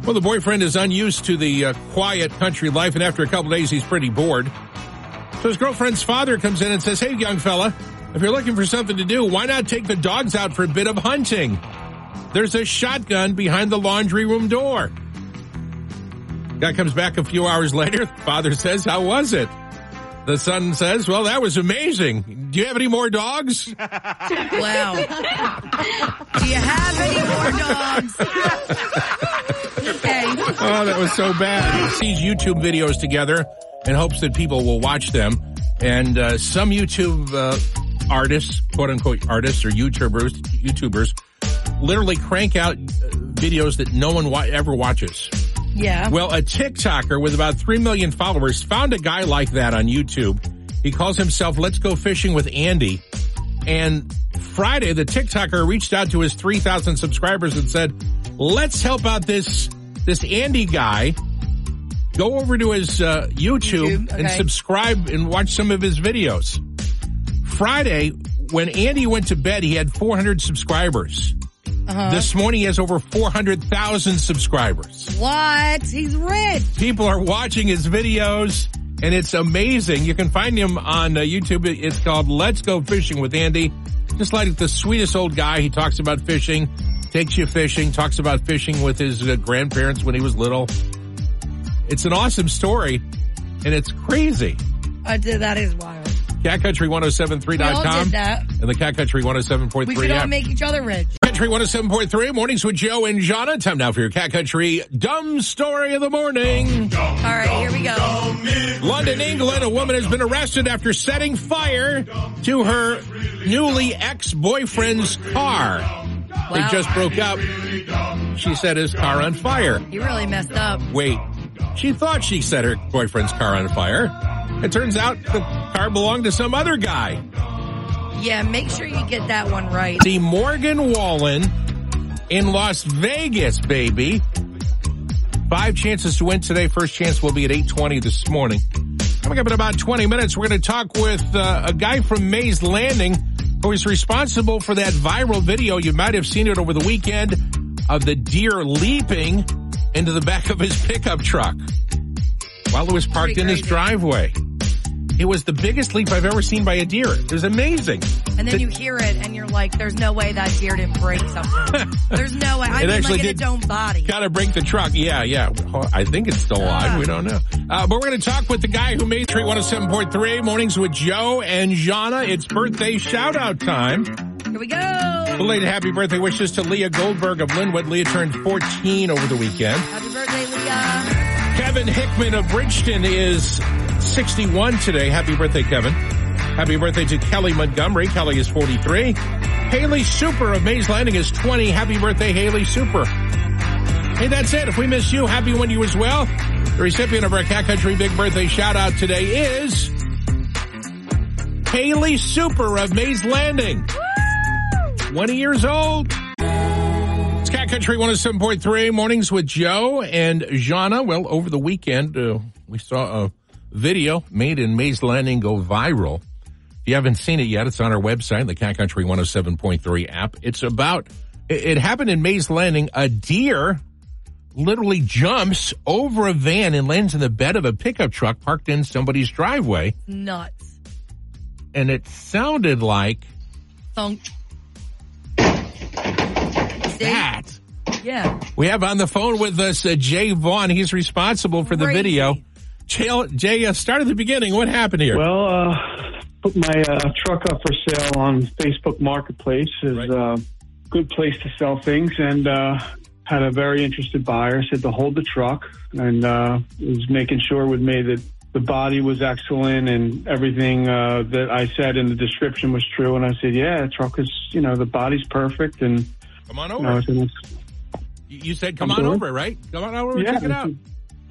Well, 0.04 0.14
the 0.14 0.20
boyfriend 0.20 0.62
is 0.64 0.76
unused 0.76 1.24
to 1.28 1.38
the 1.38 1.68
uh, 1.68 1.74
quiet 1.94 2.30
country 2.32 2.70
life 2.70 2.94
and 2.96 3.02
after 3.02 3.24
a 3.24 3.26
couple 3.26 3.50
days 3.52 3.70
he's 3.70 3.86
pretty 3.86 4.10
bored. 4.10 4.52
So 5.36 5.48
his 5.48 5.56
girlfriend's 5.56 6.04
father 6.04 6.38
comes 6.38 6.62
in 6.62 6.70
and 6.70 6.84
says, 6.84 7.00
Hey, 7.00 7.16
young 7.16 7.40
fella, 7.40 7.74
if 8.14 8.22
you're 8.22 8.34
looking 8.34 8.58
for 8.58 8.66
something 8.66 8.98
to 8.98 9.06
do, 9.06 9.24
why 9.24 9.46
not 9.46 9.66
take 9.66 9.88
the 9.88 9.96
dogs 9.96 10.36
out 10.36 10.54
for 10.54 10.66
a 10.66 10.68
bit 10.68 10.88
of 10.88 10.98
hunting? 10.98 11.58
There's 12.34 12.54
a 12.54 12.66
shotgun 12.66 13.32
behind 13.32 13.72
the 13.72 13.80
laundry 13.80 14.26
room 14.26 14.50
door. 14.50 14.92
Guy 16.60 16.74
comes 16.74 16.94
back 16.94 17.18
a 17.18 17.24
few 17.24 17.48
hours 17.48 17.74
later. 17.84 18.08
Father 18.08 18.56
says, 18.56 18.84
How 18.84 19.02
was 19.06 19.32
it? 19.32 19.48
The 20.26 20.38
son 20.38 20.74
says, 20.76 21.08
Well, 21.08 21.24
that 21.24 21.42
was 21.42 21.58
amazing. 21.58 22.50
Do 22.52 22.60
you 22.60 22.66
have 22.66 22.76
any 22.76 22.88
more 22.88 23.10
dogs? 23.10 23.74
Wow. 24.54 24.94
Do 24.96 26.46
you 26.48 26.56
have 26.56 27.00
any 27.00 27.22
more 27.28 27.52
dogs? 27.60 28.16
okay. 29.80 30.24
Oh, 30.60 30.86
that 30.86 30.98
was 31.00 31.12
so 31.14 31.34
bad. 31.34 31.90
He 31.90 32.16
sees 32.16 32.20
YouTube 32.22 32.62
videos 32.62 33.00
together 33.00 33.46
and 33.86 33.96
hopes 33.98 34.22
that 34.22 34.34
people 34.36 34.64
will 34.64 34.80
watch 34.80 35.12
them. 35.12 35.42
And 35.80 36.18
uh, 36.18 36.38
some 36.38 36.70
YouTube 36.70 37.34
uh, 37.34 37.58
artists, 38.14 38.62
quote 38.76 38.90
unquote 38.92 39.28
artists 39.30 39.66
or 39.66 39.70
YouTubers, 39.70 40.32
YouTubers, 40.62 41.14
literally 41.82 42.16
crank 42.18 42.56
out 42.56 42.76
uh, 42.76 42.78
videos 43.36 43.78
that 43.78 43.92
no 43.94 44.12
one 44.12 44.30
wa- 44.30 44.46
ever 44.48 44.76
watches. 44.76 45.30
Yeah. 45.74 46.10
Well, 46.10 46.32
a 46.34 46.42
TikToker 46.42 47.22
with 47.22 47.34
about 47.34 47.56
3 47.56 47.78
million 47.80 48.12
followers 48.12 48.62
found 48.64 48.94
a 48.94 49.00
guy 49.00 49.24
like 49.24 49.52
that 49.52 49.74
on 49.74 49.86
YouTube. 49.86 50.40
He 50.84 50.92
calls 50.92 51.18
himself 51.18 51.58
Let's 51.58 51.80
Go 51.80 51.96
Fishing 51.96 52.34
with 52.34 52.50
Andy. 52.54 53.02
And 53.68 54.14
Friday, 54.40 54.94
the 54.94 55.06
TikToker 55.06 55.68
reached 55.68 55.94
out 55.94 56.12
to 56.12 56.20
his 56.20 56.34
3,000 56.34 56.98
subscribers 56.98 57.56
and 57.58 57.70
said, 57.70 57.94
let's 58.38 58.82
help 58.82 59.06
out 59.06 59.26
this, 59.26 59.70
this 60.06 60.24
Andy 60.24 60.66
guy. 60.66 61.14
Go 62.18 62.40
over 62.40 62.58
to 62.58 62.72
his 62.72 63.02
uh, 63.02 63.28
YouTube, 63.32 64.08
YouTube, 64.08 64.12
and 64.12 64.30
subscribe 64.30 65.08
and 65.08 65.30
watch 65.30 65.54
some 65.54 65.72
of 65.72 65.82
his 65.82 66.00
videos. 66.00 66.60
Friday, 67.48 68.10
when 68.52 68.70
Andy 68.70 69.08
went 69.08 69.28
to 69.28 69.36
bed, 69.36 69.64
he 69.64 69.76
had 69.76 69.94
400 69.94 70.42
subscribers. 70.42 71.34
Uh-huh. 71.92 72.10
This 72.12 72.34
morning 72.34 72.62
he 72.62 72.66
has 72.66 72.80
over 72.80 73.00
400,000 73.00 74.18
subscribers 74.18 75.16
What? 75.18 75.84
He's 75.84 76.16
rich. 76.16 76.64
people 76.78 77.06
are 77.06 77.20
watching 77.20 77.68
his 77.68 77.88
videos 77.88 78.68
and 79.04 79.14
it's 79.16 79.34
amazing. 79.34 80.04
You 80.04 80.14
can 80.14 80.30
find 80.30 80.58
him 80.58 80.78
on 80.78 81.18
uh, 81.18 81.22
YouTube. 81.22 81.66
It's 81.66 82.00
called 82.00 82.28
Let's 82.28 82.62
Go 82.62 82.82
Fishing 82.82 83.20
with 83.20 83.34
Andy. 83.34 83.74
Just 84.18 84.32
like 84.32 84.56
the 84.58 84.68
sweetest 84.68 85.16
old 85.16 85.36
guy. 85.36 85.62
He 85.62 85.72
talks 85.72 85.98
about 86.00 86.22
fishing, 86.22 86.70
takes 87.10 87.36
you 87.36 87.48
fishing, 87.48 87.92
talks 87.92 88.20
about 88.20 88.42
fishing 88.42 88.84
with 88.84 89.00
his 89.00 89.28
uh, 89.28 89.38
grandparents 89.38 90.04
when 90.04 90.14
he 90.14 90.22
was 90.22 90.36
little. 90.36 90.68
It's 91.90 92.06
an 92.06 92.14
awesome 92.14 92.48
story 92.48 93.02
and 93.66 93.74
it's 93.74 93.92
crazy. 93.92 94.56
Did. 95.20 95.42
That 95.42 95.58
is 95.58 95.76
wild. 95.76 96.01
Oh 96.44 96.50
we 96.50 96.88
all 96.88 97.02
CatCountry1073.com 97.02 98.04
did 98.06 98.12
that. 98.14 98.42
and 98.50 98.70
the 98.70 98.74
Cat 98.76 98.98
Country 98.98 99.22
oh 99.24 99.28
We 99.28 99.34
107.3 99.42 99.96
could 99.96 100.12
all 100.12 100.18
app. 100.18 100.30
make 100.30 100.48
each 100.48 100.62
other 100.62 100.82
rich. 100.82 101.08
Country 101.24 101.48
107.3 101.48 102.34
mornings 102.34 102.66
with 102.66 102.76
Joe 102.76 103.06
and 103.06 103.20
Jahna. 103.20 103.60
Time 103.62 103.78
now 103.78 103.92
for 103.92 104.00
your 104.02 104.10
Cat 104.10 104.32
Country 104.32 104.84
dumb 104.96 105.42
story 105.42 105.94
of 105.94 106.02
the 106.02 106.10
morning. 106.10 106.94
All 106.96 107.08
right, 107.24 107.50
here 107.50 107.72
we 107.72 107.84
go. 107.84 108.86
London, 108.88 109.22
England, 109.22 109.64
a 109.64 109.70
woman 109.70 109.96
has 109.96 110.08
been 110.08 110.22
arrested 110.22 110.68
after 110.68 110.94
setting 110.94 111.36
fire 111.36 112.04
to 112.44 112.64
her 112.64 113.02
newly 113.46 113.94
ex-boyfriend's 113.96 115.18
car. 115.34 115.80
They 116.54 116.60
Wow. 116.60 116.70
just 116.70 116.90
broke 116.94 117.18
up. 117.18 117.40
She 118.38 118.56
set 118.56 118.78
his 118.78 118.94
car 118.94 119.22
on 119.22 119.34
fire. 119.36 119.80
You 119.92 120.04
really 120.04 120.26
messed 120.26 120.52
up. 120.54 120.82
Wait, 120.92 121.18
she 121.76 121.94
thought 121.94 122.24
she 122.24 122.42
set 122.42 122.66
her 122.66 122.76
boyfriend's 122.92 123.32
car 123.34 123.56
on 123.56 123.70
fire. 123.70 124.08
It 124.64 124.72
turns 124.72 124.96
out 124.96 125.18
the 125.24 125.40
car 125.74 125.90
belonged 125.90 126.26
to 126.26 126.32
some 126.32 126.54
other 126.54 126.78
guy. 126.78 127.24
Yeah, 128.22 128.44
make 128.44 128.70
sure 128.70 128.86
you 128.86 129.04
get 129.08 129.28
that 129.28 129.50
one 129.50 129.68
right. 129.68 130.00
The 130.02 130.20
Morgan 130.20 130.92
Wallen 130.92 131.44
in 132.30 132.52
Las 132.52 132.84
Vegas, 132.84 133.60
baby. 133.60 134.22
Five 135.50 135.76
chances 135.76 136.20
to 136.20 136.26
win 136.26 136.42
today. 136.42 136.68
First 136.68 136.94
chance 136.94 137.24
will 137.24 137.34
be 137.34 137.46
at 137.46 137.52
820 137.52 138.00
this 138.02 138.30
morning. 138.30 138.60
Coming 139.24 139.40
up 139.40 139.48
in 139.48 139.54
about 139.54 139.80
20 139.80 140.06
minutes, 140.06 140.38
we're 140.38 140.48
going 140.48 140.62
to 140.62 140.68
talk 140.68 140.94
with 140.94 141.36
uh, 141.36 141.64
a 141.66 141.74
guy 141.74 142.02
from 142.02 142.30
Mays 142.30 142.62
Landing 142.62 143.16
who 143.64 143.72
is 143.72 143.88
responsible 143.88 144.60
for 144.60 144.76
that 144.76 144.94
viral 144.94 145.42
video. 145.42 145.78
You 145.78 145.94
might 145.94 146.14
have 146.14 146.28
seen 146.28 146.46
it 146.48 146.60
over 146.60 146.74
the 146.74 146.86
weekend 146.86 147.34
of 147.90 148.06
the 148.06 148.16
deer 148.16 148.64
leaping 148.64 149.44
into 149.96 150.12
the 150.12 150.22
back 150.22 150.52
of 150.52 150.60
his 150.60 150.80
pickup 150.86 151.22
truck 151.22 151.56
while 152.72 152.88
it 152.88 152.94
was 152.94 153.08
parked 153.08 153.38
in 153.38 153.48
his 153.48 153.62
driveway. 153.62 154.32
It 155.20 155.26
was 155.26 155.44
the 155.44 155.54
biggest 155.54 155.94
leap 155.94 156.12
I've 156.12 156.26
ever 156.26 156.42
seen 156.42 156.64
by 156.66 156.76
a 156.76 156.86
deer. 156.86 157.08
It 157.10 157.32
was 157.32 157.44
amazing. 157.44 158.02
And 158.38 158.48
then 158.48 158.60
you 158.60 158.68
hear 158.70 158.98
it 158.98 159.16
and 159.18 159.36
you're 159.36 159.48
like, 159.48 159.78
there's 159.78 159.96
no 159.96 160.14
way 160.14 160.32
that 160.34 160.50
deer 160.60 160.76
didn't 160.76 161.00
break 161.00 161.20
something. 161.30 161.92
there's 162.10 162.36
no 162.36 162.60
way. 162.60 162.68
I 162.70 162.82
It 162.84 162.88
mean, 162.88 162.96
actually 162.98 163.12
like 163.12 163.20
in 163.22 163.26
did- 163.28 163.42
its 163.42 163.44
own 163.44 163.60
body. 163.62 164.02
Gotta 164.02 164.30
break 164.30 164.54
the 164.54 164.62
truck. 164.62 164.92
Yeah, 164.94 165.24
yeah. 165.24 165.50
I 165.94 166.06
think 166.06 166.28
it's 166.28 166.38
still 166.38 166.58
alive. 166.62 166.92
Ah. 166.94 167.00
We 167.00 167.06
don't 167.06 167.26
know. 167.26 167.40
Uh, 167.70 167.88
but 167.88 168.02
we're 168.02 168.12
to 168.12 168.18
talk 168.20 168.50
with 168.50 168.62
the 168.62 168.68
guy 168.68 168.96
who 168.96 169.06
made 169.06 169.28
Tree 169.28 169.44
107.3 169.44 170.44
Mornings 170.44 170.78
with 170.80 170.92
Joe 170.92 171.42
and 171.42 171.72
Jahna. 171.72 172.28
It's 172.28 172.46
birthday 172.46 172.98
shout 172.98 173.36
out 173.36 173.60
time. 173.60 174.06
Here 174.46 174.60
we 174.60 174.68
go. 174.68 175.26
Belated 175.38 175.68
happy 175.68 175.92
birthday 175.92 176.20
wishes 176.20 176.52
to 176.54 176.62
Leah 176.64 176.90
Goldberg 176.90 177.42
of 177.42 177.56
Linwood. 177.56 177.88
Leah 177.88 178.06
turned 178.06 178.36
14 178.36 179.10
over 179.12 179.28
the 179.28 179.38
weekend. 179.38 179.80
Happy 179.80 180.14
birthday, 180.14 180.46
Leah. 180.48 181.28
Kevin 181.58 181.88
Hickman 181.88 182.34
of 182.34 182.48
Bridgeton 182.50 183.06
is 183.06 183.60
61 184.02 184.78
today. 184.80 185.10
Happy 185.10 185.36
birthday, 185.36 185.64
Kevin. 185.64 185.94
Happy 185.94 186.76
birthday 186.76 187.06
to 187.06 187.18
Kelly 187.18 187.54
Montgomery. 187.54 188.08
Kelly 188.08 188.38
is 188.38 188.48
43. 188.48 189.14
Haley 189.14 190.04
Super 190.04 190.54
of 190.54 190.64
Mays 190.64 190.90
Landing 190.90 191.16
is 191.16 191.32
20. 191.32 191.70
Happy 191.72 191.98
birthday, 191.98 192.34
Haley 192.34 192.66
Super. 192.66 193.06
Hey, 193.06 194.28
that's 194.28 194.54
it. 194.54 194.68
If 194.68 194.78
we 194.78 194.86
miss 194.86 195.12
you, 195.14 195.26
happy 195.26 195.54
one 195.54 195.70
to 195.70 195.74
you 195.74 195.84
as 195.84 195.96
well. 195.96 196.26
The 196.26 196.84
recipient 196.84 197.26
of 197.26 197.34
our 197.34 197.44
Cat 197.44 197.66
Country 197.66 197.96
Big 197.96 198.16
Birthday 198.18 198.48
shout 198.48 198.76
out 198.76 198.94
today 198.98 199.62
is 199.64 199.90
Haley 201.70 202.18
Super 202.18 202.78
of 202.78 202.94
Mays 202.94 203.24
Landing. 203.24 203.86
20 204.98 205.36
years 205.36 205.66
old. 205.66 206.08
It's 206.40 207.50
Cat 207.50 207.70
Country 207.70 207.98
107.3 207.98 208.92
mornings 208.94 209.32
with 209.32 209.46
Joe 209.46 210.02
and 210.02 210.42
Jahna. 210.42 211.06
Well, 211.06 211.26
over 211.28 211.50
the 211.50 211.60
weekend, 211.60 212.18
uh, 212.18 212.40
we 212.68 212.78
saw 212.78 213.26
a 213.26 213.32
video 213.72 214.24
made 214.30 214.60
in 214.60 214.76
Mays 214.76 215.02
Landing 215.04 215.40
go 215.40 215.58
viral. 215.58 216.22
If 216.42 216.88
you 216.88 216.96
haven't 216.96 217.16
seen 217.16 217.40
it 217.40 217.44
yet, 217.48 217.68
it's 217.68 217.80
on 217.80 217.92
our 217.92 218.02
website, 218.02 218.48
the 218.48 218.56
Cat 218.56 218.78
Country 218.78 219.06
107.3 219.06 220.10
app. 220.10 220.36
It's 220.42 220.64
about, 220.64 221.08
it, 221.48 221.78
happened 221.78 222.10
in 222.10 222.22
Mays 222.22 222.50
Landing. 222.50 222.90
A 222.94 223.08
deer 223.08 223.80
literally 224.56 225.02
jumps 225.02 225.74
over 225.86 226.28
a 226.28 226.34
van 226.34 226.74
and 226.74 226.88
lands 226.88 227.14
in 227.14 227.20
the 227.20 227.30
bed 227.30 227.56
of 227.56 227.66
a 227.66 227.74
pickup 227.74 228.12
truck 228.12 228.40
parked 228.40 228.68
in 228.68 228.84
somebody's 228.84 229.30
driveway. 229.30 229.94
Nuts. 230.08 230.80
And 231.74 231.90
it 231.90 232.08
sounded 232.08 232.82
like 232.82 233.26
Thunk. 233.94 234.22
That. 237.00 237.44
Yeah. 238.04 238.40
We 238.56 238.68
have 238.68 238.84
on 238.84 238.98
the 238.98 239.08
phone 239.08 239.40
with 239.40 239.60
us 239.60 239.86
uh, 239.86 239.96
Jay 239.96 240.32
Vaughn. 240.32 240.70
He's 240.70 240.94
responsible 240.94 241.64
for 241.64 241.76
the 241.76 241.86
Crazy. 241.86 241.98
video. 241.98 242.36
Jay, 242.92 243.28
Jay 243.36 243.66
uh, 243.66 243.74
start 243.74 244.02
at 244.02 244.08
the 244.08 244.16
beginning. 244.16 244.54
What 244.54 244.68
happened 244.68 245.02
here? 245.02 245.18
Well, 245.18 245.46
uh, 245.48 245.76
put 246.44 246.56
my 246.58 246.82
uh, 246.90 247.00
truck 247.26 247.44
up 247.52 247.62
for 247.66 247.74
sale 247.88 248.12
on 248.20 248.42
Facebook 248.62 249.00
Marketplace. 249.00 249.70
is 249.84 249.96
Right. 249.98 250.10
a 250.10 250.42
good 250.90 251.10
place 251.10 251.36
to 251.44 251.50
sell 251.58 251.80
things, 251.80 252.12
and 252.18 252.48
uh, 252.48 252.78
had 253.24 253.44
a 253.44 253.52
very 253.52 253.86
interested 253.86 254.26
buyer. 254.26 254.62
Said 254.64 254.82
to 254.82 254.92
hold 254.92 255.16
the 255.16 255.22
truck, 255.24 255.64
and 255.94 256.26
uh, 256.26 256.60
was 256.82 257.10
making 257.10 257.40
sure 257.48 257.66
with 257.66 257.80
me 257.82 258.02
that 258.02 258.22
the 258.52 258.60
body 258.60 259.00
was 259.00 259.22
excellent 259.22 259.88
and 259.88 260.28
everything 260.28 260.90
uh, 260.90 261.24
that 261.30 261.50
I 261.50 261.68
said 261.78 261.96
in 261.96 262.08
the 262.08 262.16
description 262.16 262.74
was 262.74 262.86
true. 262.94 263.16
And 263.16 263.26
I 263.26 263.32
said, 263.42 263.54
yeah, 263.56 263.84
the 263.84 263.88
truck 263.88 264.20
is, 264.20 264.30
you 264.52 264.60
know, 264.60 264.76
the 264.76 264.86
body's 264.86 265.26
perfect, 265.30 265.82
and 265.82 266.06
come 266.50 266.60
on 266.60 266.70
you 266.72 266.76
over. 266.76 266.84
know, 266.96 267.02
said, 267.02 267.30
You 268.28 268.38
you 268.40 268.54
said 268.54 268.76
come 268.76 268.92
I'm 268.92 268.98
on 268.98 269.04
sorry? 269.06 269.16
over, 269.16 269.32
right? 269.32 269.58
Come 269.72 269.86
on 269.86 269.96
over 269.96 270.18
and 270.18 270.24
Yeah, 270.24 270.34
check 270.34 270.44
it 270.44 270.52
out. 270.52 270.72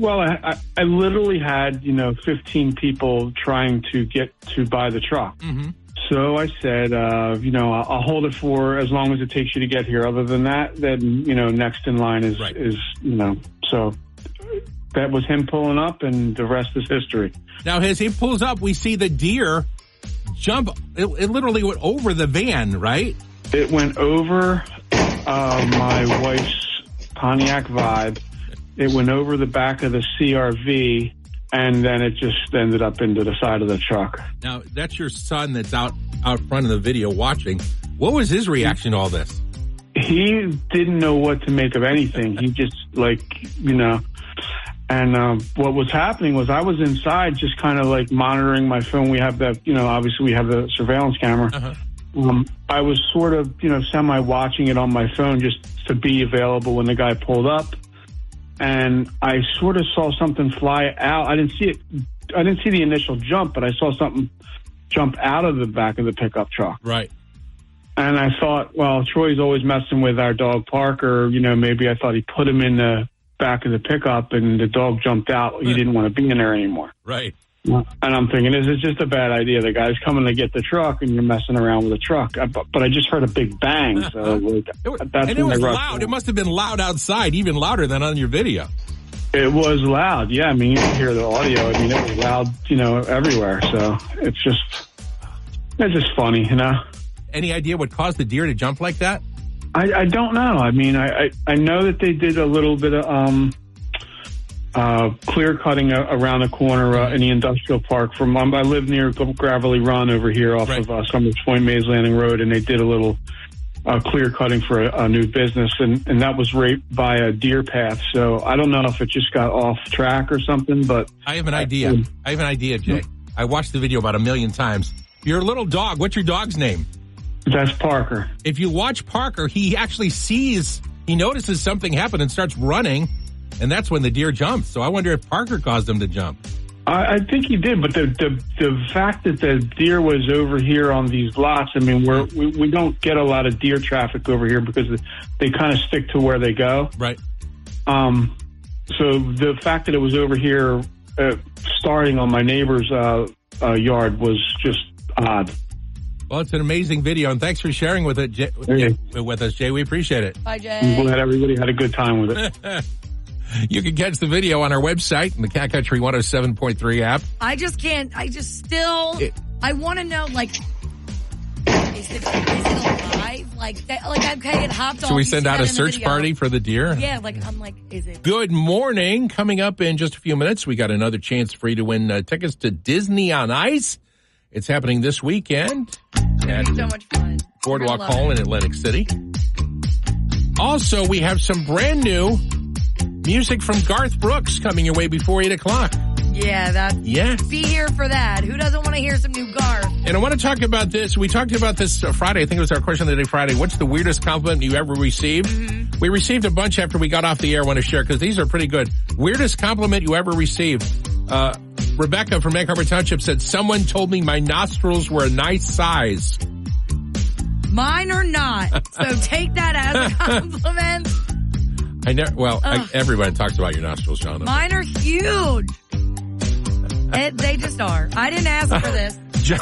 Well, 0.01 0.19
I, 0.21 0.39
I, 0.43 0.61
I 0.79 0.83
literally 0.85 1.39
had, 1.39 1.85
you 1.85 1.93
know, 1.93 2.15
15 2.15 2.75
people 2.75 3.33
trying 3.33 3.85
to 3.93 4.07
get 4.07 4.33
to 4.57 4.65
buy 4.67 4.89
the 4.89 5.01
truck. 5.01 5.37
Mhm. 5.39 5.75
So 6.09 6.37
I 6.39 6.49
said, 6.63 6.93
uh, 6.93 7.37
you 7.39 7.51
know, 7.51 7.73
I'll, 7.73 7.87
I'll 7.97 8.03
hold 8.03 8.25
it 8.25 8.35
for 8.35 8.79
as 8.79 8.91
long 8.91 9.13
as 9.13 9.21
it 9.21 9.31
takes 9.31 9.55
you 9.55 9.61
to 9.61 9.67
get 9.67 9.85
here. 9.87 10.07
Other 10.07 10.25
than 10.25 10.45
that, 10.45 10.75
then, 10.75 11.03
you 11.27 11.35
know, 11.35 11.49
next 11.49 11.87
in 11.87 11.99
line 11.99 12.25
is, 12.25 12.41
Right. 12.41 12.57
is, 12.57 12.77
you 13.03 13.15
know, 13.15 13.37
so 13.69 13.95
that 14.95 15.11
was 15.11 15.25
him 15.27 15.47
pulling 15.47 15.79
up 15.79 16.03
and 16.03 16.35
the 16.35 16.47
rest 16.47 16.71
is 16.75 16.89
history. 16.89 17.33
Now, 17.67 17.79
as 17.81 17.99
he 17.99 18.09
pulls 18.09 18.41
up, 18.43 18.61
we 18.61 18.73
see 18.73 18.97
the 18.97 19.09
deer 19.11 19.67
jump. 20.35 20.71
It, 20.97 21.05
it 21.05 21.31
literally 21.31 21.63
went 21.63 21.79
over 21.83 22.15
the 22.15 22.27
van, 22.27 22.81
right? 22.81 23.15
It 23.53 23.71
went 23.71 23.99
over, 23.99 24.65
uh, 24.93 25.69
my 25.71 26.23
wife's 26.23 26.83
Pontiac 27.15 27.67
Vibe. 27.67 28.19
It 28.77 28.93
went 28.93 29.11
over 29.11 29.37
the 29.37 29.47
back 29.47 29.83
of 29.83 29.93
the 29.93 30.05
CRV 30.19 31.13
and 31.53 31.85
then 31.85 32.03
it 32.03 32.15
just 32.15 32.55
ended 32.55 32.81
up 32.81 33.01
into 33.01 33.25
the 33.25 33.35
side 33.41 33.63
of 33.63 33.69
the 33.69 33.79
truck. 33.79 34.21
Now, 34.43 34.63
that's 34.73 34.99
your 34.99 35.11
son 35.11 35.53
that's 35.53 35.75
out 35.75 35.93
out 36.25 36.41
front 36.41 36.67
of 36.67 36.71
the 36.71 36.79
video 36.79 37.11
watching. 37.11 37.61
What 37.97 38.13
was 38.13 38.29
his 38.29 38.49
reaction 38.49 38.93
to 38.93 38.99
all 38.99 39.09
this? 39.09 39.41
he 39.97 40.59
didn't 40.71 40.99
know 40.99 41.17
what 41.17 41.43
to 41.43 41.51
make 41.51 41.75
of 41.75 41.83
anything. 41.83 42.37
He 42.37 42.49
just 42.49 42.77
like 42.95 43.23
you 43.59 43.75
know. 43.75 44.01
And 44.89 45.17
um, 45.17 45.41
what 45.55 45.73
was 45.73 45.91
happening 45.93 46.35
was 46.35 46.51
I 46.51 46.63
was 46.63 46.81
inside, 46.81 47.37
just 47.37 47.57
kind 47.59 47.79
of 47.79 47.87
like 47.87 48.11
monitoring 48.11 48.67
my 48.67 48.81
phone. 48.81 49.09
We 49.09 49.21
have 49.21 49.39
that, 49.39 49.65
you 49.65 49.73
know, 49.73 49.87
obviously 49.87 50.25
we 50.25 50.33
have 50.33 50.49
the 50.49 50.69
surveillance 50.75 51.17
camera. 51.19 51.49
Uh-huh. 51.53 51.75
Um, 52.17 52.45
I 52.69 52.81
was 52.81 53.01
sort 53.13 53.35
of, 53.35 53.55
you 53.63 53.69
know, 53.69 53.83
semi 53.93 54.19
watching 54.19 54.67
it 54.67 54.77
on 54.77 54.93
my 54.93 55.07
phone 55.15 55.39
just 55.39 55.59
to 55.87 55.95
be 55.95 56.23
available 56.23 56.75
when 56.75 56.87
the 56.87 56.97
guy 56.97 57.15
pulled 57.15 57.47
up. 57.47 57.67
And 58.61 59.09
I 59.23 59.39
sort 59.59 59.79
of 59.79 59.87
saw 59.95 60.13
something 60.13 60.51
fly 60.51 60.95
out. 60.99 61.29
I 61.29 61.37
didn't 61.37 61.53
see 61.59 61.71
it. 61.71 61.79
I 62.37 62.43
didn't 62.43 62.61
see 62.63 62.71
the 62.71 62.83
initial 62.83 63.17
jump, 63.17 63.55
but 63.55 63.65
I 63.65 63.71
saw 63.73 63.93
something 63.95 64.29
jump 64.91 65.17
out 65.19 65.47
of 65.47 65.57
the 65.57 65.67
back 65.67 65.99
of 65.99 66.05
the 66.05 66.13
pickup 66.13 66.51
truck. 66.51 66.79
Right. 66.83 67.11
And 67.97 68.19
I 68.19 68.29
thought, 68.39 68.77
well, 68.77 69.05
Troy's 69.05 69.39
always 69.39 69.65
messing 69.65 70.03
with 70.03 70.21
our 70.21 70.35
dog 70.35 70.67
Parker. 70.67 71.29
You 71.29 71.41
know, 71.41 71.57
maybe 71.57 71.89
I 71.89 71.95
thought 71.95 72.15
he 72.15 72.21
put 72.23 72.47
him 72.47 72.61
in 72.61 72.77
the 72.77 73.09
back 73.39 73.65
of 73.65 73.73
the 73.73 73.79
pickup 73.79 74.33
and 74.33 74.61
the 74.61 74.67
dog 74.67 75.01
jumped 75.03 75.31
out. 75.31 75.63
He 75.63 75.73
didn't 75.73 75.95
want 75.95 76.15
to 76.15 76.23
be 76.23 76.29
in 76.29 76.37
there 76.37 76.55
anymore. 76.55 76.93
Right. 77.03 77.35
And 77.65 77.85
I'm 78.03 78.27
thinking, 78.29 78.53
this 78.53 78.67
is 78.67 78.81
just 78.81 79.01
a 79.03 79.07
bad 79.07 79.33
idea. 79.33 79.61
The 79.61 79.73
guy's 79.73 79.99
coming 79.99 80.25
to 80.25 80.33
get 80.33 80.53
the 80.53 80.63
truck 80.63 81.03
and 81.03 81.13
you're 81.13 81.23
messing 81.23 81.59
around 81.59 81.83
with 81.85 81.93
the 81.93 81.99
truck. 81.99 82.39
I, 82.39 82.47
but, 82.47 82.67
but 82.73 82.83
I 82.83 82.89
just 82.89 83.09
heard 83.11 83.23
a 83.23 83.27
big 83.27 83.59
bang. 83.61 84.03
So 84.11 84.19
like, 84.37 84.69
It 84.83 84.89
was, 84.89 85.01
that's 85.13 85.29
and 85.29 85.39
it 85.39 85.43
was 85.43 85.61
loud. 85.61 85.97
in. 85.97 86.03
It 86.03 86.09
must 86.09 86.25
have 86.27 86.35
been 86.35 86.47
loud 86.47 86.81
outside, 86.81 87.35
even 87.35 87.55
louder 87.57 87.87
than 87.87 88.03
on 88.03 88.17
your 88.17 88.29
video. 88.29 88.67
It 89.35 89.53
was 89.53 89.83
loud. 89.83 90.31
Yeah. 90.31 90.47
I 90.47 90.55
mean, 90.55 90.73
you 90.73 90.79
can 90.79 90.97
hear 90.97 91.13
the 91.13 91.25
audio. 91.25 91.69
I 91.71 91.73
mean, 91.79 91.93
it 91.93 92.03
was 92.11 92.19
loud, 92.19 92.49
you 92.69 92.77
know, 92.77 92.99
everywhere. 93.01 93.61
So 93.71 93.99
it's 94.15 94.43
just, 94.43 94.89
it's 95.79 95.95
just 95.95 96.11
funny, 96.17 96.49
you 96.49 96.57
know? 96.57 96.83
Any 97.33 97.53
idea 97.53 97.77
what 97.77 97.91
caused 97.91 98.17
the 98.17 98.25
deer 98.25 98.47
to 98.47 98.55
jump 98.55 98.81
like 98.81 98.99
that? 98.99 99.23
I, 99.75 99.93
I 99.93 100.05
don't 100.07 100.33
know. 100.35 100.41
I 100.57 100.71
mean, 100.73 100.97
I, 100.97 101.25
I, 101.27 101.31
I 101.47 101.55
know 101.57 101.85
that 101.85 102.01
they 102.01 102.13
did 102.15 102.39
a 102.39 102.47
little 102.47 102.77
bit 102.77 102.93
of 102.95 103.05
um, 103.05 103.53
uh, 104.75 105.11
clear 105.27 105.57
cutting 105.57 105.93
a, 105.93 106.01
around 106.03 106.41
the 106.41 106.49
corner 106.49 106.97
uh, 106.99 107.13
in 107.15 107.21
the 107.21 107.31
industrial 107.31 107.81
park. 107.81 108.15
From 108.15 108.37
um, 108.37 108.55
I 108.55 108.63
live 108.63 108.89
near 108.89 109.11
Gravelly 109.11 109.81
Run 109.81 110.11
over 110.11 110.31
here 110.31 110.57
off 110.57 110.69
Right. 110.69 110.81
of 110.81 110.91
uh, 110.91 111.05
Somers 111.05 111.35
Point 111.45 111.65
Mays 111.65 111.87
Landing 111.87 112.15
Road, 112.17 112.41
and 112.41 112.53
they 112.53 112.61
did 112.61 112.81
a 112.81 112.87
little 112.87 113.19
uh, 113.87 113.99
clear 114.01 114.31
cutting 114.31 114.61
for 114.61 114.83
a, 114.85 115.05
a 115.05 115.09
new 115.09 115.27
business, 115.27 115.73
and, 115.79 116.07
and 116.07 116.23
that 116.23 116.37
was 116.37 116.53
right 116.55 116.79
by 116.95 117.17
a 117.17 117.33
deer 117.33 117.63
path. 117.63 118.01
So 118.13 118.41
I 118.41 118.57
don't 118.57 118.71
know 118.71 118.85
if 118.85 119.01
it 119.01 119.09
just 119.09 119.33
got 119.33 119.51
off 119.51 119.79
track 119.87 120.31
or 120.31 120.39
something, 120.41 120.87
but 120.87 121.11
I 121.27 121.37
have 121.37 121.49
an 121.49 121.55
idea. 121.55 121.95
I 122.25 122.31
have 122.31 122.41
an 122.41 122.47
idea, 122.47 122.79
Jay. 122.79 123.03
I 123.37 123.47
watched 123.47 123.73
the 123.73 123.79
video 123.79 123.99
about 123.99 124.15
a 124.15 124.19
million 124.19 124.51
times. 124.51 124.93
Your 125.25 125.43
little 125.43 125.65
dog, 125.65 125.99
what's 125.99 126.15
your 126.17 126.25
dog's 126.25 126.57
name? 126.57 126.87
that's 127.47 127.73
Parker. 127.73 128.31
If 128.45 128.59
you 128.59 128.71
watch 128.71 129.07
Parker, 129.07 129.49
he 129.49 129.77
actually 129.77 130.11
sees, 130.11 130.81
he 131.07 131.17
notices 131.17 131.61
something 131.61 131.93
happen 131.93 132.21
and 132.21 132.31
starts 132.31 132.57
running, 132.57 133.09
and 133.61 133.71
that's 133.71 133.91
when 133.91 134.03
the 134.03 134.11
deer 134.11 134.33
jumps. 134.33 134.69
So 134.69 134.81
I 134.81 134.89
wonder 134.89 135.13
if 135.13 135.29
Parker 135.29 135.59
caused 135.59 135.89
him 135.89 136.01
to 136.01 136.07
jump. 136.07 136.39
I, 136.87 137.15
I 137.15 137.19
think 137.19 137.47
he 137.47 137.57
did, 137.57 137.81
but 137.81 137.95
the, 137.95 138.07
the 138.07 138.43
the 138.59 138.89
fact 138.93 139.25
that 139.25 139.41
the 139.41 139.59
deer 139.77 140.01
was 140.01 140.31
over 140.31 140.59
here 140.59 140.93
on 140.93 141.07
these 141.07 141.37
lots, 141.37 141.71
I 141.75 141.81
mean, 141.81 142.05
we're, 142.05 142.25
we 142.25 142.47
we 142.47 142.71
don't 142.71 143.01
get 143.01 143.17
a 143.17 143.23
lot 143.23 143.47
of 143.47 143.61
deer 143.61 143.79
traffic 143.79 144.29
over 144.29 144.47
here 144.47 144.61
because 144.61 145.01
they 145.39 145.51
kind 145.51 145.73
of 145.73 145.79
stick 145.81 146.09
to 146.11 146.21
where 146.21 146.39
they 146.39 146.53
go. 146.53 146.91
Right. 146.99 147.19
Um, 147.87 148.37
so 148.99 149.19
the 149.19 149.59
fact 149.63 149.87
that 149.87 149.95
it 149.95 149.99
was 149.99 150.15
over 150.17 150.37
here, 150.37 150.83
uh, 151.19 151.37
starting 151.79 152.19
on 152.19 152.31
my 152.31 152.43
neighbor's 152.43 152.91
uh, 152.91 153.29
uh, 153.63 153.73
yard, 153.75 154.19
was 154.19 154.39
just 154.61 154.81
odd. 155.17 155.51
Well, 156.31 156.41
it's 156.41 156.53
an 156.53 156.61
amazing 156.61 157.03
video, 157.03 157.31
and 157.31 157.41
thanks 157.41 157.61
for 157.61 157.73
sharing 157.73 158.05
with 158.05 158.19
it, 158.19 158.31
Jay, 158.31 158.51
with 159.15 159.43
us, 159.43 159.53
Jay. 159.53 159.71
We 159.71 159.83
appreciate 159.83 160.25
it. 160.25 160.43
Bye, 160.43 160.55
I'm 160.55 160.61
Jay. 160.61 161.03
glad 161.03 161.19
everybody 161.19 161.57
had 161.57 161.69
a 161.69 161.73
good 161.73 161.93
time 161.93 162.27
with 162.27 162.39
it. 162.39 162.85
You 163.69 163.83
can 163.83 163.97
catch 163.97 164.19
the 164.19 164.27
video 164.27 164.63
on 164.63 164.73
our 164.73 164.81
website 164.81 165.35
and 165.35 165.45
the 165.45 165.49
Cat 165.49 165.73
Country 165.73 165.99
107.3 166.01 167.01
app. 167.03 167.23
I 167.41 167.57
just 167.57 167.79
can't. 167.81 168.17
I 168.17 168.29
just 168.29 168.59
still. 168.65 169.19
It- 169.19 169.35
I 169.63 169.75
want 169.75 169.99
to 169.99 170.05
know, 170.05 170.27
like, 170.33 170.51
is 170.51 172.11
it 172.11 172.17
is 172.17 172.25
it 172.25 173.15
alive? 173.15 173.47
Like, 173.59 173.77
that, 173.89 174.03
like 174.09 174.39
okay, 174.39 174.65
it 174.65 174.73
hopped 174.73 175.03
off. 175.05 175.09
Should 175.11 175.17
we 175.17 175.25
send 175.25 175.47
out 175.47 175.61
a 175.61 175.67
search 175.67 176.03
party 176.03 176.33
for 176.33 176.49
the 176.49 176.59
deer? 176.61 176.95
Yeah, 176.99 177.19
like 177.23 177.45
I'm 177.47 177.59
like, 177.59 177.75
is 177.91 178.07
it? 178.07 178.23
Good 178.23 178.51
morning. 178.51 179.29
Coming 179.29 179.61
up 179.61 179.81
in 179.83 179.99
just 179.99 180.17
a 180.17 180.21
few 180.21 180.35
minutes, 180.35 180.67
we 180.67 180.77
got 180.77 180.91
another 180.91 181.19
chance 181.19 181.53
for 181.53 181.69
you 181.69 181.77
to 181.77 181.85
win 181.85 182.11
uh, 182.11 182.23
tickets 182.23 182.55
to 182.57 182.71
Disney 182.71 183.33
on 183.33 183.51
Ice. 183.51 183.99
It's 184.51 184.67
happening 184.67 185.03
this 185.03 185.23
weekend 185.23 185.99
at 186.49 186.67
So 186.69 186.87
much 186.87 187.05
fun. 187.13 187.37
Boardwalk 187.63 187.99
You're 187.99 187.99
gonna 187.99 188.11
love 188.11 188.15
Hall 188.15 188.31
it. 188.31 188.37
in 188.37 188.41
Atlantic 188.43 188.73
City. 188.75 189.07
Also, 190.59 191.07
we 191.07 191.21
have 191.21 191.41
some 191.43 191.65
brand 191.65 192.03
new 192.03 192.39
music 193.31 193.63
from 193.63 193.79
Garth 193.83 194.19
Brooks 194.19 194.59
coming 194.59 194.85
your 194.85 194.95
way 194.95 195.07
before 195.07 195.41
8 195.41 195.53
o'clock. 195.53 195.93
Yeah, 196.33 196.73
that. 196.73 196.97
Yeah. 196.97 197.37
Be 197.49 197.63
here 197.63 197.87
for 197.91 198.09
that. 198.09 198.43
Who 198.43 198.57
doesn't 198.57 198.83
want 198.83 198.97
to 198.97 199.01
hear 199.01 199.15
some 199.19 199.31
new 199.31 199.55
Garth? 199.55 199.85
And 200.05 200.17
I 200.17 200.19
want 200.19 200.35
to 200.35 200.41
talk 200.41 200.63
about 200.63 200.91
this. 200.91 201.17
We 201.17 201.29
talked 201.29 201.53
about 201.53 201.77
this 201.77 202.03
uh, 202.03 202.11
Friday. 202.11 202.43
I 202.43 202.47
think 202.47 202.59
it 202.59 202.61
was 202.61 202.73
our 202.73 202.81
question 202.81 203.09
of 203.09 203.17
the 203.17 203.23
day 203.23 203.29
Friday. 203.29 203.55
What's 203.55 203.77
the 203.77 203.87
weirdest 203.87 204.25
compliment 204.25 204.63
you 204.65 204.75
ever 204.75 204.95
received? 204.95 206.01
We 206.01 206.09
received 206.09 206.45
a 206.45 206.51
bunch 206.51 206.81
after 206.81 206.99
we 206.99 207.07
got 207.07 207.25
off 207.25 207.39
the 207.39 207.55
air. 207.55 207.63
I 207.63 207.67
want 207.67 207.77
to 207.77 207.85
share 207.85 208.03
because 208.03 208.19
these 208.19 208.37
are 208.37 208.47
pretty 208.47 208.67
good. 208.67 208.91
Weirdest 209.17 209.59
compliment 209.59 210.03
you 210.03 210.17
ever 210.17 210.33
received. 210.33 210.85
Uh, 211.31 211.55
Rebecca 211.97 212.41
from 212.41 212.57
Egg 212.57 212.67
Harbor 212.67 212.85
Township 212.85 213.23
said, 213.23 213.41
someone 213.41 213.85
told 213.85 214.11
me 214.11 214.23
my 214.23 214.41
nostrils 214.41 215.09
were 215.09 215.27
a 215.27 215.31
nice 215.31 215.73
size. 215.73 216.37
Mine 217.71 218.11
or 218.11 218.25
not. 218.25 218.71
So 218.93 219.15
take 219.23 219.55
that 219.55 219.77
as 219.77 220.13
a 220.13 220.15
compliment. 220.41 221.07
I 222.07 222.13
never. 222.13 222.35
Well, 222.35 222.61
I, 222.65 222.89
everybody 222.95 223.33
talks 223.35 223.59
about 223.59 223.75
your 223.75 223.83
nostrils, 223.83 224.19
Sean. 224.21 224.45
Mine 224.45 224.73
are 224.73 224.83
huge. 224.83 225.69
It, 227.13 227.37
they 227.37 227.57
just 227.57 227.81
are. 227.81 228.09
I 228.17 228.31
didn't 228.31 228.47
ask 228.47 228.69
for 228.69 228.93
this. 228.93 229.19
John, 229.43 229.59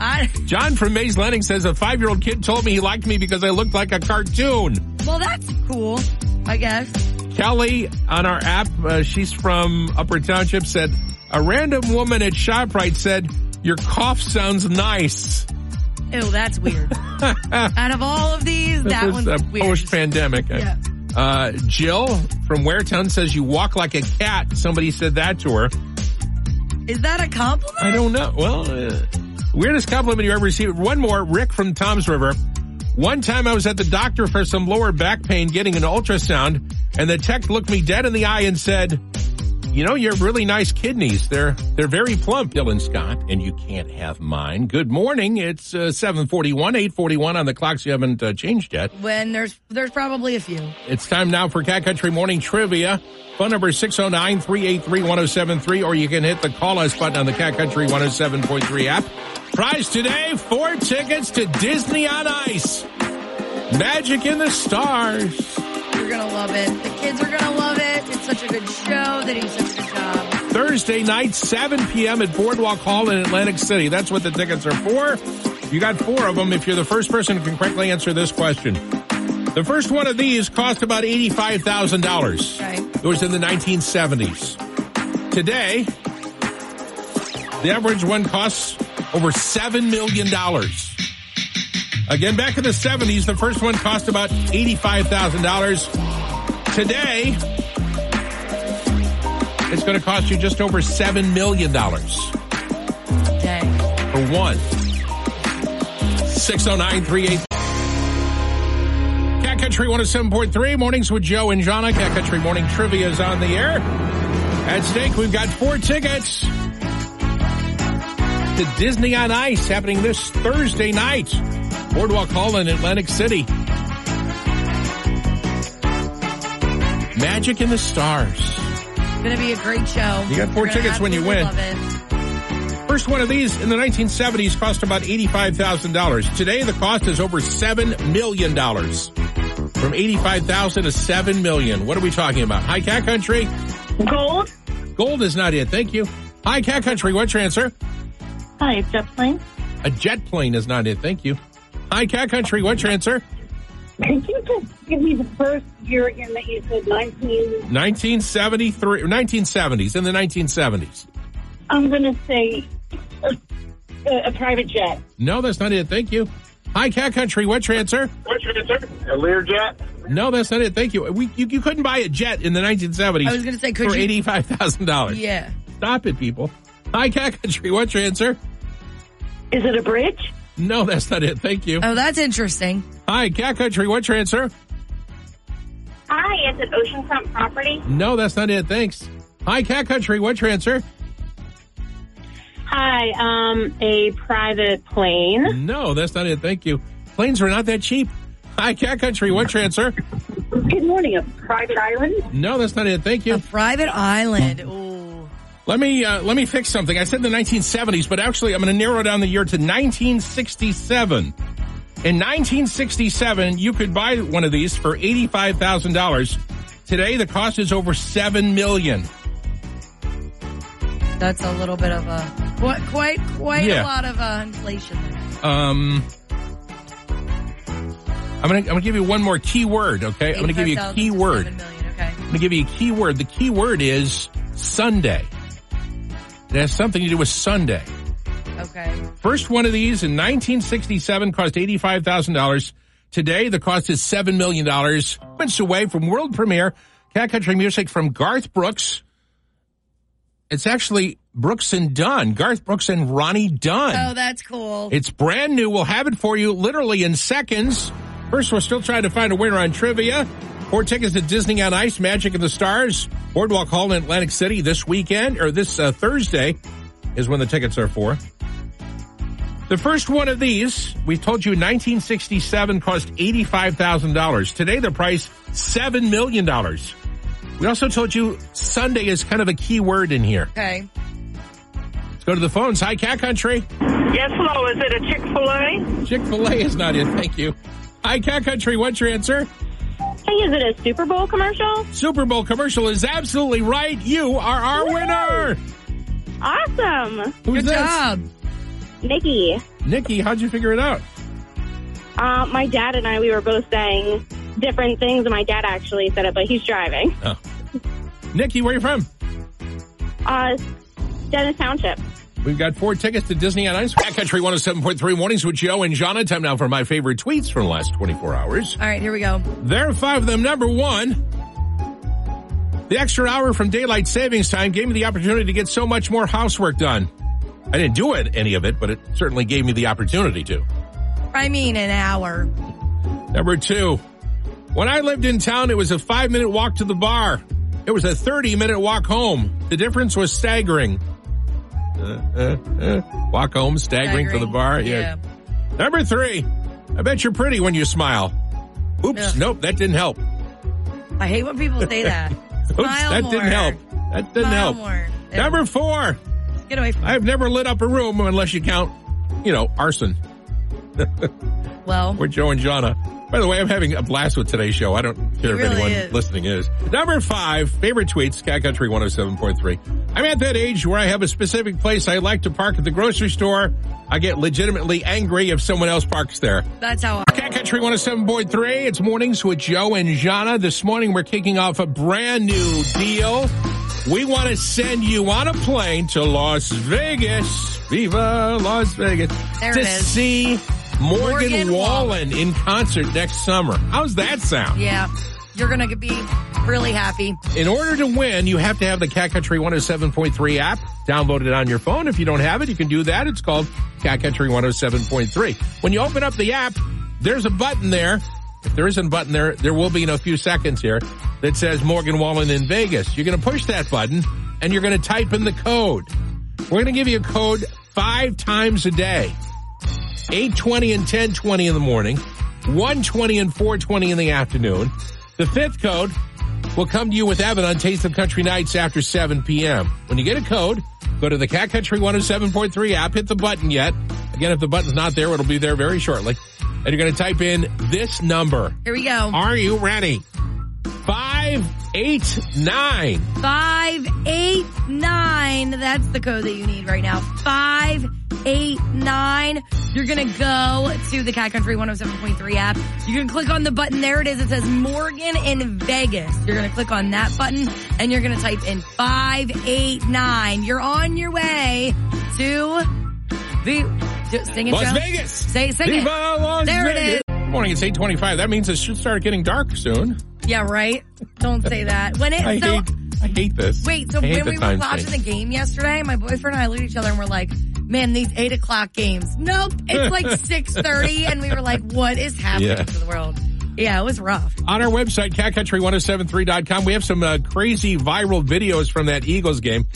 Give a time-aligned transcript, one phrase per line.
[0.00, 3.44] I John from Mays Landing says a five-year-old kid told me he liked me because
[3.44, 4.74] I looked like a cartoon.
[5.06, 6.00] well, that's cool.
[6.46, 6.90] I guess.
[7.34, 10.90] Kelly on our app, uh, she's from Upper Township, said
[11.30, 13.30] a random woman at ShopRite said
[13.62, 15.46] your cough sounds nice.
[16.12, 16.92] Ew, that's weird.
[17.52, 19.64] Out of all of these, This that is one's a weird.
[19.66, 20.48] post-pandemic.
[20.48, 20.76] Yeah.
[21.16, 22.06] Uh, Jill
[22.46, 24.56] from Waretown says you walk like a cat.
[24.56, 25.68] Somebody said that to her.
[26.86, 27.82] Is that a compliment?
[27.82, 28.32] I don't know.
[28.36, 29.00] Well, uh,
[29.54, 30.78] weirdest compliment you ever received.
[30.78, 32.34] One more, Rick from Toms River.
[32.96, 36.74] One time I was at the doctor for some lower back pain getting an ultrasound
[36.98, 39.00] and the tech looked me dead in the eye and said,
[39.72, 41.28] you know, you have really nice kidneys.
[41.28, 44.66] They're, they're very plump, Dylan Scott, and you can't have mine.
[44.66, 45.36] Good morning.
[45.36, 47.84] It's uh, 741, 841 on the clocks.
[47.86, 48.92] You haven't uh, changed yet.
[49.00, 50.60] When there's there's probably a few.
[50.88, 53.00] It's time now for Cat Country Morning Trivia.
[53.38, 57.86] Phone number 609-383-1073 or you can hit the call us button on the Cat Country
[57.86, 59.04] 107.3 app.
[59.54, 62.84] Prize today, four tickets to Disney on Ice.
[63.78, 65.58] Magic in the Stars.
[65.94, 66.68] You're gonna love it.
[66.82, 67.69] The kids are gonna love it.
[67.69, 67.69] It's
[68.34, 69.22] such a good show.
[69.24, 70.32] They do such a good job.
[70.52, 72.22] Thursday night, 7 p.m.
[72.22, 73.88] at Boardwalk Hall in Atlantic City.
[73.88, 75.16] That's what the tickets are for.
[75.74, 78.30] You got four of them if you're the first person who can correctly answer this
[78.30, 78.74] question.
[79.54, 82.60] The first one of these cost about $85,000.
[82.60, 82.76] Okay.
[82.76, 85.30] It was in the 1970s.
[85.32, 85.82] Today,
[87.62, 88.76] the average one costs
[89.12, 90.28] over $7 million.
[92.08, 96.74] Again, back in the 70s, the first one cost about $85,000.
[96.74, 97.36] Today,
[99.72, 102.02] it's going to cost you just over $7 million Dang.
[104.12, 104.58] for one.
[106.26, 107.46] 60938.
[109.44, 111.92] Cat Country 107.3, mornings with Joe and Jahna.
[111.92, 113.78] Cat Country Morning Trivia is on the air.
[113.78, 116.40] At stake, we've got four tickets
[118.60, 121.32] to Disney on Ice happening this Thursday night.
[121.94, 123.44] Boardwalk Hall in Atlantic City.
[127.18, 128.59] Magic in the Stars.
[129.20, 130.24] It's gonna be a great show.
[130.30, 131.46] You got four You're tickets when you win.
[132.88, 136.36] First one of these in the 1970s cost about $85,000.
[136.38, 138.54] Today the cost is over $7 million.
[139.74, 141.84] From 85,000 to 7 million.
[141.84, 142.62] What are we talking about?
[142.62, 143.46] High Cat Country?
[144.08, 144.50] Gold.
[144.94, 145.68] Gold is not it.
[145.68, 146.06] Thank you.
[146.42, 147.72] High Cat Country, what's your answer?
[148.58, 149.38] Hi, jet plane.
[149.84, 150.98] A jet plane is not it.
[151.00, 151.36] Thank you.
[151.92, 153.22] High Cat Country, what's your answer?
[154.02, 157.50] Could you just give me the first year again that you said 19?
[157.72, 161.06] 1973, 1970s, in the 1970s.
[161.68, 162.64] I'm going to say
[163.22, 165.00] a, a private jet.
[165.18, 165.88] No, that's not it.
[165.88, 166.28] Thank you.
[166.74, 168.06] Hi, Cat Country, what's your answer?
[168.24, 168.86] What's your answer?
[169.12, 170.08] A Learjet?
[170.08, 170.74] No, that's not it.
[170.74, 171.04] Thank you.
[171.12, 173.26] We, you, you couldn't buy a jet in the 1970s.
[173.28, 175.16] I was gonna say, could for you- $85,000.
[175.16, 175.50] Yeah.
[175.76, 176.50] Stop it, people.
[176.94, 178.36] Hi, Cat Country, what's your answer?
[179.52, 180.32] Is it a bridge?
[180.60, 181.38] No, that's not it.
[181.40, 181.80] Thank you.
[181.82, 182.82] Oh, that's interesting.
[183.08, 184.50] Hi, Cat Country, what's your answer?
[186.08, 187.82] Hi, is it oceanfront property?
[187.86, 188.66] No, that's not it.
[188.66, 189.08] Thanks.
[189.46, 190.82] Hi, Cat Country, what's your answer?
[192.66, 195.66] Hi, um, a private plane.
[195.66, 196.40] No, that's not it.
[196.40, 196.80] Thank you.
[197.16, 198.08] Planes are not that cheap.
[198.58, 199.92] Hi, Cat Country, what's your answer?
[200.50, 202.14] Good morning, a private island.
[202.34, 203.02] No, that's not it.
[203.02, 203.36] Thank you.
[203.36, 204.60] A private island.
[204.60, 204.89] Ooh.
[205.66, 206.96] Let me uh, let me fix something.
[206.98, 211.24] I said the 1970s, but actually I'm going to narrow down the year to 1967.
[212.02, 216.38] In 1967, you could buy one of these for $85,000.
[216.86, 219.04] Today, the cost is over 7 million.
[221.18, 223.82] That's a little bit of a quite quite quite Yeah.
[223.82, 224.96] a lot of uh, inflation.
[225.42, 226.02] Um,
[228.42, 230.02] I'm gonna I'm gonna give you one more key word.
[230.02, 231.44] Okay, I'm gonna give you a 85,000 key word.
[231.44, 232.12] 7 million, okay.
[232.18, 233.18] I'm gonna give you a key word.
[233.18, 235.26] The key word is Sunday.
[236.50, 237.82] It has something to do with Sunday.
[238.58, 239.08] Okay.
[239.16, 242.72] First one of these in 1967 cost $85,000.
[243.12, 244.64] Today, the cost is $7 million.
[244.66, 246.74] Minutes away from world premiere,
[247.14, 249.02] cat country music from Garth Brooks.
[250.50, 252.34] It's actually Brooks and Dunn.
[252.34, 254.10] Garth Brooks and Ronnie Dunn.
[254.10, 254.88] Oh, that's cool.
[254.90, 255.70] It's brand new.
[255.70, 257.92] We'll have it for you literally in seconds.
[258.30, 260.26] First, we're still trying to find a winner on trivia.
[260.70, 264.60] Four tickets to Disney on Ice, Magic and the Stars, Boardwalk Hall in Atlantic City
[264.60, 266.54] this weekend, or this uh, Thursday
[267.16, 268.16] is when the tickets are for.
[269.68, 274.54] The first one of these, we told you 1967 cost $85,000.
[274.54, 276.46] Today, the price, $7 million.
[277.58, 280.48] We also told you Sunday is kind of a key word in here.
[280.52, 280.88] okay.
[282.12, 282.80] Let's go to the phones.
[282.80, 283.64] Hi, Cat Country.
[283.80, 284.66] Yes, hello.
[284.66, 286.06] Is it a Chick fil A?
[286.06, 287.06] Chick fil A is not it.
[287.08, 287.56] Thank you.
[288.04, 288.76] Hi, Cat Country.
[288.76, 289.48] What's your answer?
[290.30, 291.84] Hey, is it a Super Bowl commercial?
[291.86, 294.00] Super Bowl commercial is absolutely right.
[294.00, 295.56] You are our winner.
[296.40, 297.32] Awesome.
[297.44, 297.72] Who's Good this?
[297.72, 298.20] job.
[299.02, 301.00] Nikki, Nikki, how'd you figure it out?
[302.16, 304.24] uh, my dad and I, we were both saying
[304.60, 307.12] different things, and my dad actually said it, but he's driving.
[308.32, 309.04] Nikki, where are you from?
[310.26, 310.56] Uh,
[311.30, 311.98] Dennis Township.
[312.44, 313.94] We've got four tickets to Disney on Ice.
[313.94, 316.26] Cat Country 107.3 mornings with Joe and Jahna.
[316.26, 318.76] Time now for my favorite tweets from the last 24 hours.
[318.80, 319.42] All right, here we go.
[319.62, 320.42] There are five of them.
[320.42, 321.10] Number one,
[322.88, 326.10] the extra hour from daylight savings time gave me the opportunity to get so much
[326.10, 327.10] more housework done.
[327.72, 330.64] I didn't do it, any of it, but it certainly gave me the opportunity to.
[331.34, 332.46] I mean, an hour.
[333.32, 333.96] Number two,
[334.72, 337.42] when I lived in town, it was a five minute walk to the bar.
[337.86, 339.56] It was a 30 minute walk home.
[339.68, 341.00] The difference was staggering.
[342.00, 344.80] Uh, uh, uh, walk home, staggering, to the bar.
[344.80, 345.16] Yeah.
[345.78, 346.44] Number three,
[346.96, 348.32] I bet you're pretty when you smile.
[349.04, 349.36] Oops, Ugh.
[349.38, 350.18] nope, that didn't help.
[351.18, 352.32] I hate when people say that.
[352.70, 353.32] Oops, Smile that more.
[353.32, 353.74] didn't help.
[354.12, 354.76] That didn't Smile help.
[354.76, 355.06] more.
[355.32, 356.18] Number four,
[356.68, 358.90] Get away from I've never lit up a room unless you count,
[359.44, 360.16] you know, arson.
[361.86, 362.94] Well, We're Joe and Jahna.
[363.30, 364.94] By the way, I'm having a blast with today's show.
[364.94, 366.12] I don't care if anyone is.
[366.12, 366.68] listening is.
[366.90, 369.78] Number five, favorite tweets, Cat Country 107.3.
[370.16, 372.84] I'm at that age where I have a specific place I like to park at
[372.84, 373.72] the grocery store.
[374.08, 376.64] I get legitimately angry if someone else parks there.
[376.80, 378.86] that's how I- Cat Country 107.3.
[378.86, 380.58] It's mornings with Joe and Jahna.
[380.60, 383.48] This morning we're kicking off a brand new deal.
[384.10, 387.76] We want to send you on a plane to Las Vegas.
[387.88, 389.30] Viva Las Vegas.
[389.60, 390.06] There to it is.
[390.06, 390.56] see
[391.00, 393.76] Morgan, Morgan Wallen in concert next summer.
[393.76, 394.80] How's that sound?
[394.80, 395.08] Yeah.
[395.54, 396.10] You're going to be
[396.66, 397.34] really happy.
[397.56, 400.78] In order to win, you have to have the Cat Country 107.3 app.
[401.08, 402.06] Download it on your phone.
[402.06, 403.26] If you don't have it, you can do that.
[403.26, 403.66] It's called
[404.00, 405.82] Cat Country 107.3.
[405.82, 406.74] When you open up the app,
[407.20, 408.20] there's a button there.
[408.64, 411.00] If there isn't a button there, there will be in a few seconds here
[411.40, 413.16] that says Morgan Wallen in Vegas.
[413.16, 414.22] You're going to push that button
[414.60, 416.06] and you're going to type in the code.
[416.64, 419.34] We're going to give you a code five times a day.
[420.32, 422.16] 820 and 1020 in the morning,
[422.66, 424.90] 120 and 420 in the afternoon.
[425.38, 426.12] The fifth code
[426.76, 429.86] will come to you with Evan on Taste of Country Nights after 7 p.m.
[430.06, 430.82] When you get a code,
[431.20, 433.92] go to the Cat Country 107.3 app, hit the button yet.
[434.34, 436.36] Again, if the button's not there, it'll be there very shortly.
[436.62, 438.74] And you're going to type in this number.
[438.84, 439.30] Here we go.
[439.34, 440.22] Are you ready?
[441.58, 443.18] 589.
[443.42, 445.70] 589.
[445.70, 447.20] That's the code that you need right now.
[447.42, 449.62] 589.
[449.92, 452.76] You're going to go to the Cat Country 107.3 app.
[453.08, 454.00] You can click on the button.
[454.00, 454.40] There it is.
[454.40, 456.32] It says Morgan in Vegas.
[456.46, 460.62] You're going to click on that button and you're going to type in 589.
[460.62, 461.92] You're on your way
[462.38, 462.80] to
[463.64, 463.82] the,
[464.54, 464.94] sing it, Las Joe.
[464.94, 465.32] Vegas.
[465.32, 465.92] Say, sing it.
[466.00, 467.14] Viva Las There it Vegas.
[467.16, 467.22] is.
[467.26, 467.72] Good morning.
[467.72, 468.38] It's 825.
[468.38, 470.16] That means it should start getting dark soon.
[470.46, 471.04] Yeah, right?
[471.38, 472.18] Don't say that.
[472.18, 472.90] When it, I so, hate,
[473.22, 473.84] I hate this.
[473.84, 476.80] Wait, so I when we were watching the game yesterday, my boyfriend and I looked
[476.82, 477.50] at each other and we're like,
[477.82, 479.36] man, these eight o'clock games.
[479.36, 479.72] Nope.
[479.88, 482.82] It's like 6.30 and we were like, what is happening Yeah.
[482.84, 483.38] to the world?
[483.76, 484.54] Yeah, it was rough.
[484.66, 489.86] On our website, catcountry1073.com, we have some uh, crazy viral videos from that Eagles game,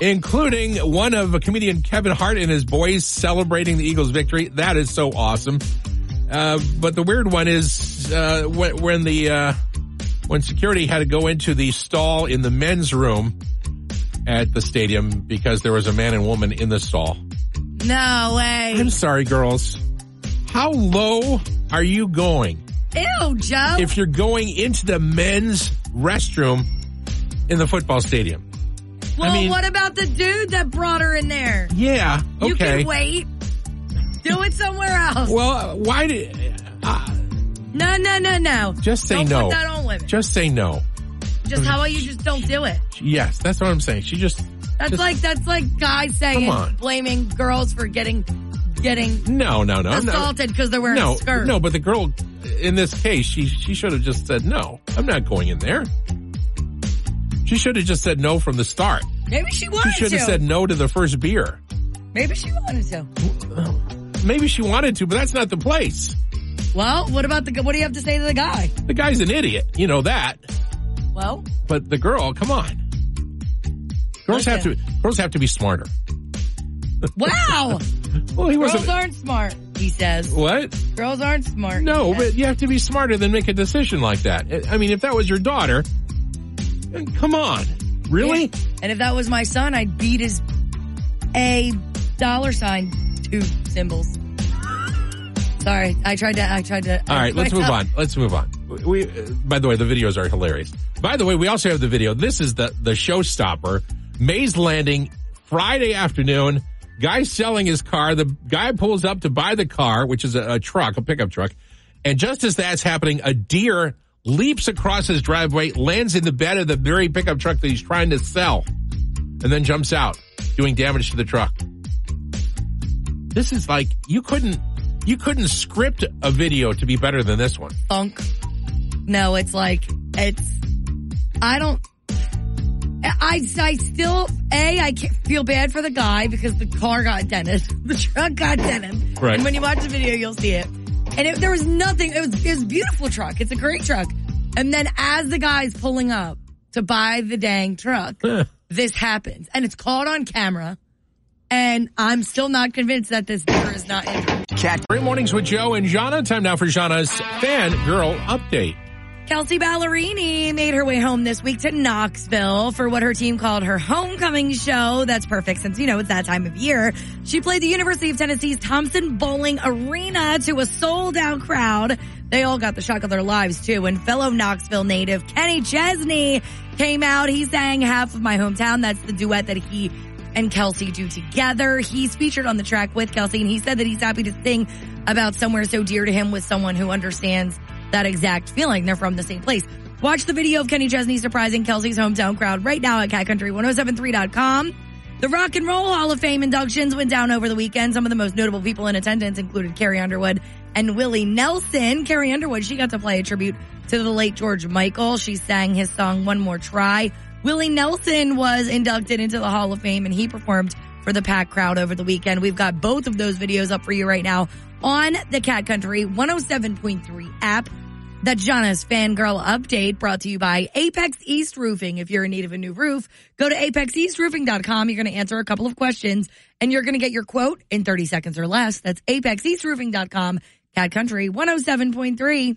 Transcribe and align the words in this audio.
including 0.00 0.76
one 0.76 1.12
of 1.14 1.34
a 1.34 1.40
comedian 1.40 1.82
Kevin 1.82 2.12
Hart 2.12 2.38
and 2.38 2.50
his 2.50 2.64
boys 2.64 3.04
celebrating 3.04 3.76
the 3.78 3.84
Eagles 3.84 4.10
victory. 4.10 4.48
That 4.48 4.76
is 4.76 4.92
so 4.92 5.10
awesome. 5.12 5.58
Uh, 6.30 6.58
but 6.80 6.94
the 6.94 7.02
weird 7.02 7.30
one 7.30 7.46
is, 7.46 8.10
uh, 8.12 8.44
when, 8.44 8.76
when 8.78 9.04
the, 9.04 9.30
uh, 9.30 9.52
when 10.26 10.42
security 10.42 10.86
had 10.86 10.98
to 10.98 11.04
go 11.06 11.26
into 11.26 11.54
the 11.54 11.70
stall 11.70 12.26
in 12.26 12.42
the 12.42 12.50
men's 12.50 12.92
room 12.92 13.38
at 14.26 14.52
the 14.52 14.60
stadium 14.60 15.10
because 15.20 15.62
there 15.62 15.72
was 15.72 15.86
a 15.86 15.92
man 15.92 16.14
and 16.14 16.26
woman 16.26 16.52
in 16.52 16.68
the 16.68 16.80
stall. 16.80 17.16
No 17.84 18.34
way. 18.36 18.74
I'm 18.76 18.90
sorry, 18.90 19.24
girls. 19.24 19.78
How 20.50 20.70
low 20.72 21.40
are 21.70 21.82
you 21.82 22.08
going? 22.08 22.62
Ew, 22.94 23.36
Joe. 23.36 23.76
if 23.78 23.96
you're 23.96 24.06
going 24.06 24.48
into 24.48 24.86
the 24.86 24.98
men's 24.98 25.68
restroom 25.94 26.64
in 27.48 27.58
the 27.58 27.66
football 27.66 28.00
stadium. 28.00 28.50
well, 29.18 29.32
mean- 29.32 29.50
what 29.50 29.66
about 29.66 29.94
the 29.94 30.06
dude 30.06 30.50
that 30.50 30.70
brought 30.70 31.02
her 31.02 31.14
in 31.14 31.28
there? 31.28 31.68
Yeah, 31.74 32.22
You 32.40 32.54
okay. 32.54 32.78
can 32.78 32.86
wait. 32.86 33.26
Do 34.22 34.42
it 34.42 34.54
somewhere 34.54 34.90
else. 34.90 35.30
Well, 35.30 35.78
why 35.78 36.06
did 36.08 36.36
no, 37.76 37.96
no, 37.96 38.18
no, 38.18 38.38
no. 38.38 38.74
just 38.80 39.06
say 39.06 39.16
don't 39.16 39.28
no? 39.28 39.42
put 39.44 39.50
that 39.50 39.66
on 39.66 39.84
women. 39.84 40.06
Just 40.08 40.32
say 40.32 40.48
no. 40.48 40.80
Just 41.46 41.64
how 41.64 41.76
about 41.76 41.92
you 41.92 42.00
just 42.00 42.24
don't 42.24 42.46
do 42.46 42.64
it? 42.64 42.78
Yes, 43.00 43.38
that's 43.38 43.60
what 43.60 43.68
I'm 43.70 43.80
saying. 43.80 44.02
She 44.02 44.16
just 44.16 44.38
That's 44.78 44.90
Just- 44.90 45.00
like 45.00 45.16
that's 45.18 45.46
like 45.46 45.78
guys 45.78 46.16
saying 46.16 46.50
blaming 46.78 47.28
girls 47.28 47.72
for 47.72 47.86
getting 47.86 48.24
getting 48.82 49.22
no, 49.36 49.62
no, 49.62 49.80
no, 49.80 49.90
assaulted 49.90 50.48
because 50.48 50.70
they're 50.70 50.80
wearing 50.80 50.98
No, 50.98 51.14
a 51.14 51.18
skirt. 51.18 51.46
no, 51.46 51.60
but 51.60 51.72
the 51.72 51.78
girl 51.78 52.12
in 52.60 52.74
this 52.74 52.92
case, 53.02 53.26
she 53.26 53.46
she 53.46 53.74
should 53.74 53.92
have 53.92 54.02
just 54.02 54.26
said 54.26 54.44
no. 54.44 54.80
I'm 54.96 55.06
not 55.06 55.24
going 55.24 55.48
in 55.48 55.58
there. 55.58 55.84
She 57.44 57.56
should 57.58 57.76
have 57.76 57.84
just 57.84 58.02
said 58.02 58.18
no 58.18 58.38
from 58.40 58.56
the 58.56 58.64
start. 58.64 59.02
Maybe 59.28 59.50
she 59.52 59.68
wanted. 59.68 59.92
She 59.92 60.00
should 60.04 60.10
to. 60.10 60.18
have 60.18 60.26
said 60.26 60.42
no 60.42 60.66
to 60.66 60.74
the 60.74 60.88
first 60.88 61.20
beer. 61.20 61.60
Maybe 62.12 62.34
she 62.34 62.50
wanted 62.52 62.84
to. 62.88 63.06
Maybe 64.24 64.48
she 64.48 64.62
wanted 64.62 64.96
to, 64.96 65.06
but 65.06 65.16
that's 65.16 65.32
not 65.34 65.48
the 65.48 65.56
place. 65.56 66.16
Well, 66.76 67.08
what 67.08 67.24
about 67.24 67.44
the? 67.46 67.62
What 67.62 67.72
do 67.72 67.78
you 67.78 67.84
have 67.84 67.94
to 67.94 68.00
say 68.02 68.18
to 68.18 68.24
the 68.24 68.34
guy? 68.34 68.70
The 68.86 68.94
guy's 68.94 69.20
an 69.20 69.30
idiot. 69.30 69.64
You 69.76 69.86
know 69.86 70.02
that. 70.02 70.36
Well, 71.14 71.42
But 71.66 71.88
the 71.88 71.96
girl, 71.98 72.34
come 72.34 72.50
on. 72.50 72.82
Girls 74.26 74.44
have 74.44 74.62
to 74.64 74.76
girls 75.02 75.16
have 75.18 75.30
to 75.30 75.38
be 75.38 75.46
smarter. 75.46 75.86
wow, 77.16 77.78
Well, 78.34 78.48
he 78.48 78.56
girls 78.56 78.72
wasn't. 78.74 78.88
aren't 78.90 79.14
smart. 79.14 79.54
He 79.76 79.88
says 79.88 80.30
What? 80.30 80.74
girls 80.96 81.20
aren't 81.20 81.44
smart. 81.46 81.82
No, 81.82 82.12
but 82.14 82.34
you 82.34 82.44
have 82.46 82.58
to 82.58 82.66
be 82.66 82.78
smarter 82.78 83.16
than 83.16 83.32
make 83.32 83.48
a 83.48 83.52
decision 83.54 84.00
like 84.00 84.20
that. 84.24 84.68
I 84.70 84.76
mean, 84.78 84.90
if 84.90 85.00
that 85.00 85.14
was 85.14 85.28
your 85.28 85.38
daughter, 85.38 85.82
come 87.16 87.34
on, 87.34 87.64
really? 88.10 88.50
And 88.82 88.92
if 88.92 88.98
that 88.98 89.14
was 89.14 89.30
my 89.30 89.44
son, 89.44 89.72
I'd 89.74 89.96
beat 89.96 90.20
his 90.20 90.42
a 91.34 91.72
dollar 92.18 92.52
sign 92.52 92.90
two 93.22 93.42
symbols. 93.70 94.18
Sorry, 95.66 95.96
I 96.04 96.14
tried 96.14 96.36
to. 96.36 96.52
I 96.52 96.62
tried 96.62 96.84
to. 96.84 97.00
All 97.10 97.16
right, 97.16 97.34
let's 97.34 97.52
move 97.52 97.68
on. 97.68 97.88
Let's 97.96 98.16
move 98.16 98.32
on. 98.32 98.48
we, 98.86 99.02
uh, 99.02 99.30
by 99.46 99.58
the 99.58 99.66
way, 99.66 99.74
the 99.74 99.84
videos 99.84 100.16
are 100.16 100.28
hilarious. 100.28 100.72
By 101.00 101.16
the 101.16 101.24
way, 101.24 101.34
we 101.34 101.48
also 101.48 101.70
have 101.70 101.80
the 101.80 101.88
video. 101.88 102.14
This 102.14 102.40
is 102.40 102.54
the, 102.54 102.72
the 102.80 102.92
showstopper. 102.92 103.82
Mays 104.20 104.56
Landing, 104.56 105.10
Friday 105.46 105.92
afternoon. 105.94 106.62
Guy 107.00 107.24
selling 107.24 107.66
his 107.66 107.82
car. 107.82 108.14
The 108.14 108.26
guy 108.46 108.70
pulls 108.72 109.04
up 109.04 109.22
to 109.22 109.30
buy 109.30 109.56
the 109.56 109.66
car, 109.66 110.06
which 110.06 110.22
is 110.22 110.36
a, 110.36 110.52
a 110.52 110.60
truck, 110.60 110.98
a 110.98 111.02
pickup 111.02 111.30
truck. 111.32 111.50
And 112.04 112.16
just 112.16 112.44
as 112.44 112.54
that's 112.54 112.84
happening, 112.84 113.22
a 113.24 113.34
deer 113.34 113.96
leaps 114.24 114.68
across 114.68 115.08
his 115.08 115.20
driveway, 115.20 115.72
lands 115.72 116.14
in 116.14 116.22
the 116.22 116.30
bed 116.30 116.58
of 116.58 116.68
the 116.68 116.76
very 116.76 117.08
pickup 117.08 117.40
truck 117.40 117.58
that 117.58 117.66
he's 117.66 117.82
trying 117.82 118.10
to 118.10 118.20
sell, 118.20 118.64
and 118.68 119.40
then 119.40 119.64
jumps 119.64 119.92
out, 119.92 120.16
doing 120.56 120.76
damage 120.76 121.10
to 121.10 121.16
the 121.16 121.24
truck. 121.24 121.52
This 123.34 123.52
is 123.52 123.68
like, 123.68 123.88
you 124.06 124.22
couldn't, 124.22 124.60
you 125.06 125.16
couldn't 125.16 125.48
script 125.48 126.04
a 126.22 126.30
video 126.30 126.72
to 126.72 126.84
be 126.84 126.96
better 126.96 127.22
than 127.22 127.38
this 127.38 127.58
one. 127.58 127.70
Funk. 127.88 128.20
No, 129.06 129.36
it's 129.36 129.54
like, 129.54 129.84
it's, 130.18 130.42
I 131.40 131.60
don't, 131.60 131.80
I, 133.04 133.40
I 133.58 133.76
still, 133.76 134.28
A, 134.52 134.80
I 134.80 134.92
can't 134.92 135.14
feel 135.24 135.44
bad 135.44 135.72
for 135.72 135.80
the 135.80 135.90
guy 135.90 136.26
because 136.26 136.56
the 136.56 136.66
car 136.66 137.04
got 137.04 137.28
dented. 137.28 137.62
The 137.86 137.94
truck 137.94 138.34
got 138.34 138.58
dented. 138.58 139.20
Right. 139.22 139.34
And 139.34 139.44
when 139.44 139.54
you 139.54 139.60
watch 139.60 139.80
the 139.80 139.88
video, 139.88 140.14
you'll 140.14 140.34
see 140.34 140.50
it. 140.50 140.66
And 140.66 141.20
it, 141.20 141.38
there 141.38 141.52
was 141.52 141.64
nothing, 141.64 142.12
it 142.12 142.20
was, 142.20 142.44
it 142.44 142.50
was 142.50 142.62
a 142.62 142.66
beautiful 142.66 143.08
truck. 143.08 143.40
It's 143.40 143.52
a 143.52 143.56
great 143.56 143.84
truck. 143.84 144.08
And 144.56 144.74
then 144.74 144.88
as 144.96 145.28
the 145.30 145.38
guy's 145.38 145.72
pulling 145.72 146.10
up 146.10 146.36
to 146.72 146.82
buy 146.82 147.20
the 147.20 147.36
dang 147.36 147.76
truck, 147.76 148.16
this 148.68 148.90
happens. 148.90 149.48
And 149.54 149.64
it's 149.64 149.76
caught 149.76 150.08
on 150.08 150.24
camera. 150.24 150.76
And 151.50 151.90
I'm 151.96 152.22
still 152.22 152.48
not 152.48 152.74
convinced 152.74 153.10
that 153.10 153.26
this 153.26 153.44
deer 153.44 153.72
is 153.72 153.86
not 153.86 154.06
injured. 154.06 154.48
Cat. 154.48 154.84
Great 154.88 155.02
mornings 155.02 155.32
with 155.32 155.44
Joe 155.44 155.74
and 155.74 155.86
Jahna. 155.86 156.24
Time 156.24 156.42
now 156.42 156.56
for 156.56 156.66
Jahna's 156.66 157.10
fan 157.40 157.72
girl 157.84 158.14
update. 158.14 158.76
Kelsea 159.26 159.58
Ballerini 159.58 160.54
made 160.54 160.74
her 160.74 160.84
way 160.84 161.00
home 161.00 161.24
this 161.24 161.42
week 161.42 161.58
to 161.62 161.72
Knoxville 161.72 162.70
for 162.70 162.88
what 162.88 163.02
her 163.02 163.12
team 163.12 163.38
called 163.38 163.64
her 163.64 163.76
homecoming 163.76 164.52
show. 164.52 165.04
That's 165.04 165.26
perfect 165.26 165.62
since, 165.62 165.80
you 165.80 165.88
know, 165.88 165.98
it's 165.98 166.10
that 166.10 166.26
time 166.26 166.46
of 166.46 166.56
year. 166.56 166.92
She 167.24 167.40
played 167.40 167.60
the 167.60 167.66
University 167.66 168.10
of 168.10 168.18
Tennessee's 168.18 168.58
Thompson 168.60 169.16
Boling 169.18 169.58
Arena 169.64 170.38
to 170.40 170.60
a 170.60 170.66
sold 170.66 171.16
out 171.16 171.40
crowd. 171.40 171.98
They 172.28 172.44
all 172.44 172.58
got 172.58 172.76
the 172.76 172.82
shock 172.82 173.02
of 173.02 173.10
their 173.10 173.22
lives 173.24 173.66
too. 173.66 173.86
And 173.86 174.00
fellow 174.00 174.30
Knoxville 174.30 174.84
native 174.84 175.26
Kenny 175.26 175.60
Chesney 175.60 176.42
came 176.78 177.02
out. 177.02 177.28
He 177.28 177.46
sang 177.46 177.80
half 177.80 178.14
of 178.14 178.22
my 178.22 178.38
hometown. 178.38 178.82
That's 178.82 179.00
the 179.02 179.12
duet 179.12 179.48
that 179.48 179.56
he 179.56 179.90
and 180.36 180.50
Kelsea 180.50 180.92
do 180.92 181.08
together. 181.08 181.78
He's 181.78 182.14
featured 182.14 182.46
on 182.46 182.58
the 182.58 182.62
track 182.62 182.94
with 182.94 183.10
Kelsea 183.10 183.40
and 183.40 183.50
he 183.50 183.58
said 183.58 183.78
that 183.78 183.86
he's 183.86 184.00
happy 184.00 184.22
to 184.24 184.32
sing 184.44 184.68
about 185.06 185.34
somewhere 185.34 185.64
so 185.64 185.82
dear 185.82 186.04
to 186.04 186.12
him 186.12 186.30
with 186.30 186.44
someone 186.44 186.76
who 186.76 186.90
understands 186.90 187.58
that 187.90 188.06
exact 188.06 188.50
feeling. 188.50 188.84
They're 188.84 188.96
from 188.96 189.16
the 189.16 189.22
same 189.22 189.40
place. 189.40 189.64
Watch 190.02 190.26
the 190.26 190.34
video 190.34 190.60
of 190.60 190.68
Kenny 190.68 190.88
Chesney 190.88 191.16
surprising 191.18 191.64
Kelsey's 191.64 191.98
hometown 191.98 192.36
crowd 192.36 192.64
right 192.64 192.80
now 192.80 193.00
at 193.00 193.08
catcountry1073.com. 193.08 194.74
The 195.18 195.30
Rock 195.30 195.56
and 195.56 195.66
Roll 195.66 195.86
Hall 195.86 196.12
of 196.12 196.20
Fame 196.20 196.42
inductions 196.42 196.94
went 196.94 197.08
down 197.08 197.30
over 197.30 197.48
the 197.48 197.54
weekend. 197.54 197.94
Some 197.94 198.04
of 198.04 198.10
the 198.10 198.16
most 198.16 198.36
notable 198.36 198.60
people 198.60 198.86
in 198.86 198.96
attendance 198.96 199.38
included 199.38 199.74
Carrie 199.74 199.98
Underwood 199.98 200.42
and 200.74 200.94
Willie 200.94 201.24
Nelson. 201.24 202.04
Carrie 202.04 202.32
Underwood, 202.32 202.66
she 202.66 202.76
got 202.76 202.90
to 202.90 202.98
play 202.98 203.20
a 203.20 203.22
tribute 203.22 203.56
to 203.88 204.02
the 204.02 204.10
late 204.10 204.34
George 204.34 204.66
Michael. 204.66 205.16
She 205.16 205.36
sang 205.36 205.74
his 205.74 205.88
song 205.88 206.26
One 206.26 206.38
More 206.38 206.58
Try. 206.58 207.12
Willie 207.46 207.68
Nelson 207.68 208.34
was 208.34 208.66
inducted 208.66 209.20
into 209.20 209.38
the 209.38 209.48
Hall 209.48 209.72
of 209.72 209.80
Fame 209.80 210.04
and 210.04 210.12
he 210.12 210.26
performed 210.26 210.74
for 211.04 211.12
the 211.12 211.22
packed 211.22 211.52
crowd 211.52 211.78
over 211.78 211.94
the 211.94 212.02
weekend. 212.02 212.42
We've 212.42 212.56
got 212.56 212.80
both 212.80 213.06
of 213.06 213.16
those 213.16 213.38
videos 213.38 213.70
up 213.70 213.84
for 213.84 213.92
you 213.92 214.04
right 214.04 214.24
now 214.24 214.48
on 214.82 215.14
the 215.30 215.40
Cat 215.40 215.64
Country 215.64 216.04
107.3 216.04 217.32
app. 217.42 217.68
The 218.24 218.34
Jahna's 218.34 218.84
Fangirl 218.84 219.40
Update 219.40 220.00
brought 220.00 220.22
to 220.22 220.28
you 220.28 220.40
by 220.40 220.70
Apex 220.74 221.18
East 221.22 221.56
Roofing. 221.56 221.98
If 221.98 222.10
you're 222.10 222.24
in 222.24 222.32
need 222.32 222.46
of 222.46 222.52
a 222.52 222.58
new 222.58 222.72
roof, 222.72 223.08
go 223.36 223.48
to 223.48 223.54
apexeastroofing.com. 223.54 224.90
You're 224.90 225.04
going 225.04 225.14
to 225.14 225.16
answer 225.16 225.38
a 225.38 225.44
couple 225.44 225.66
of 225.66 225.76
questions 225.76 226.28
and 226.60 226.72
you're 226.72 226.82
going 226.82 226.94
to 226.94 226.98
get 226.98 227.12
your 227.12 227.22
quote 227.22 227.62
in 227.70 227.84
30 227.84 228.06
seconds 228.06 228.40
or 228.40 228.48
less. 228.48 228.80
That's 228.80 229.00
apexeastroofing.com. 229.02 230.40
Cat 230.74 230.90
Country 230.90 231.28
107.3. 231.28 232.56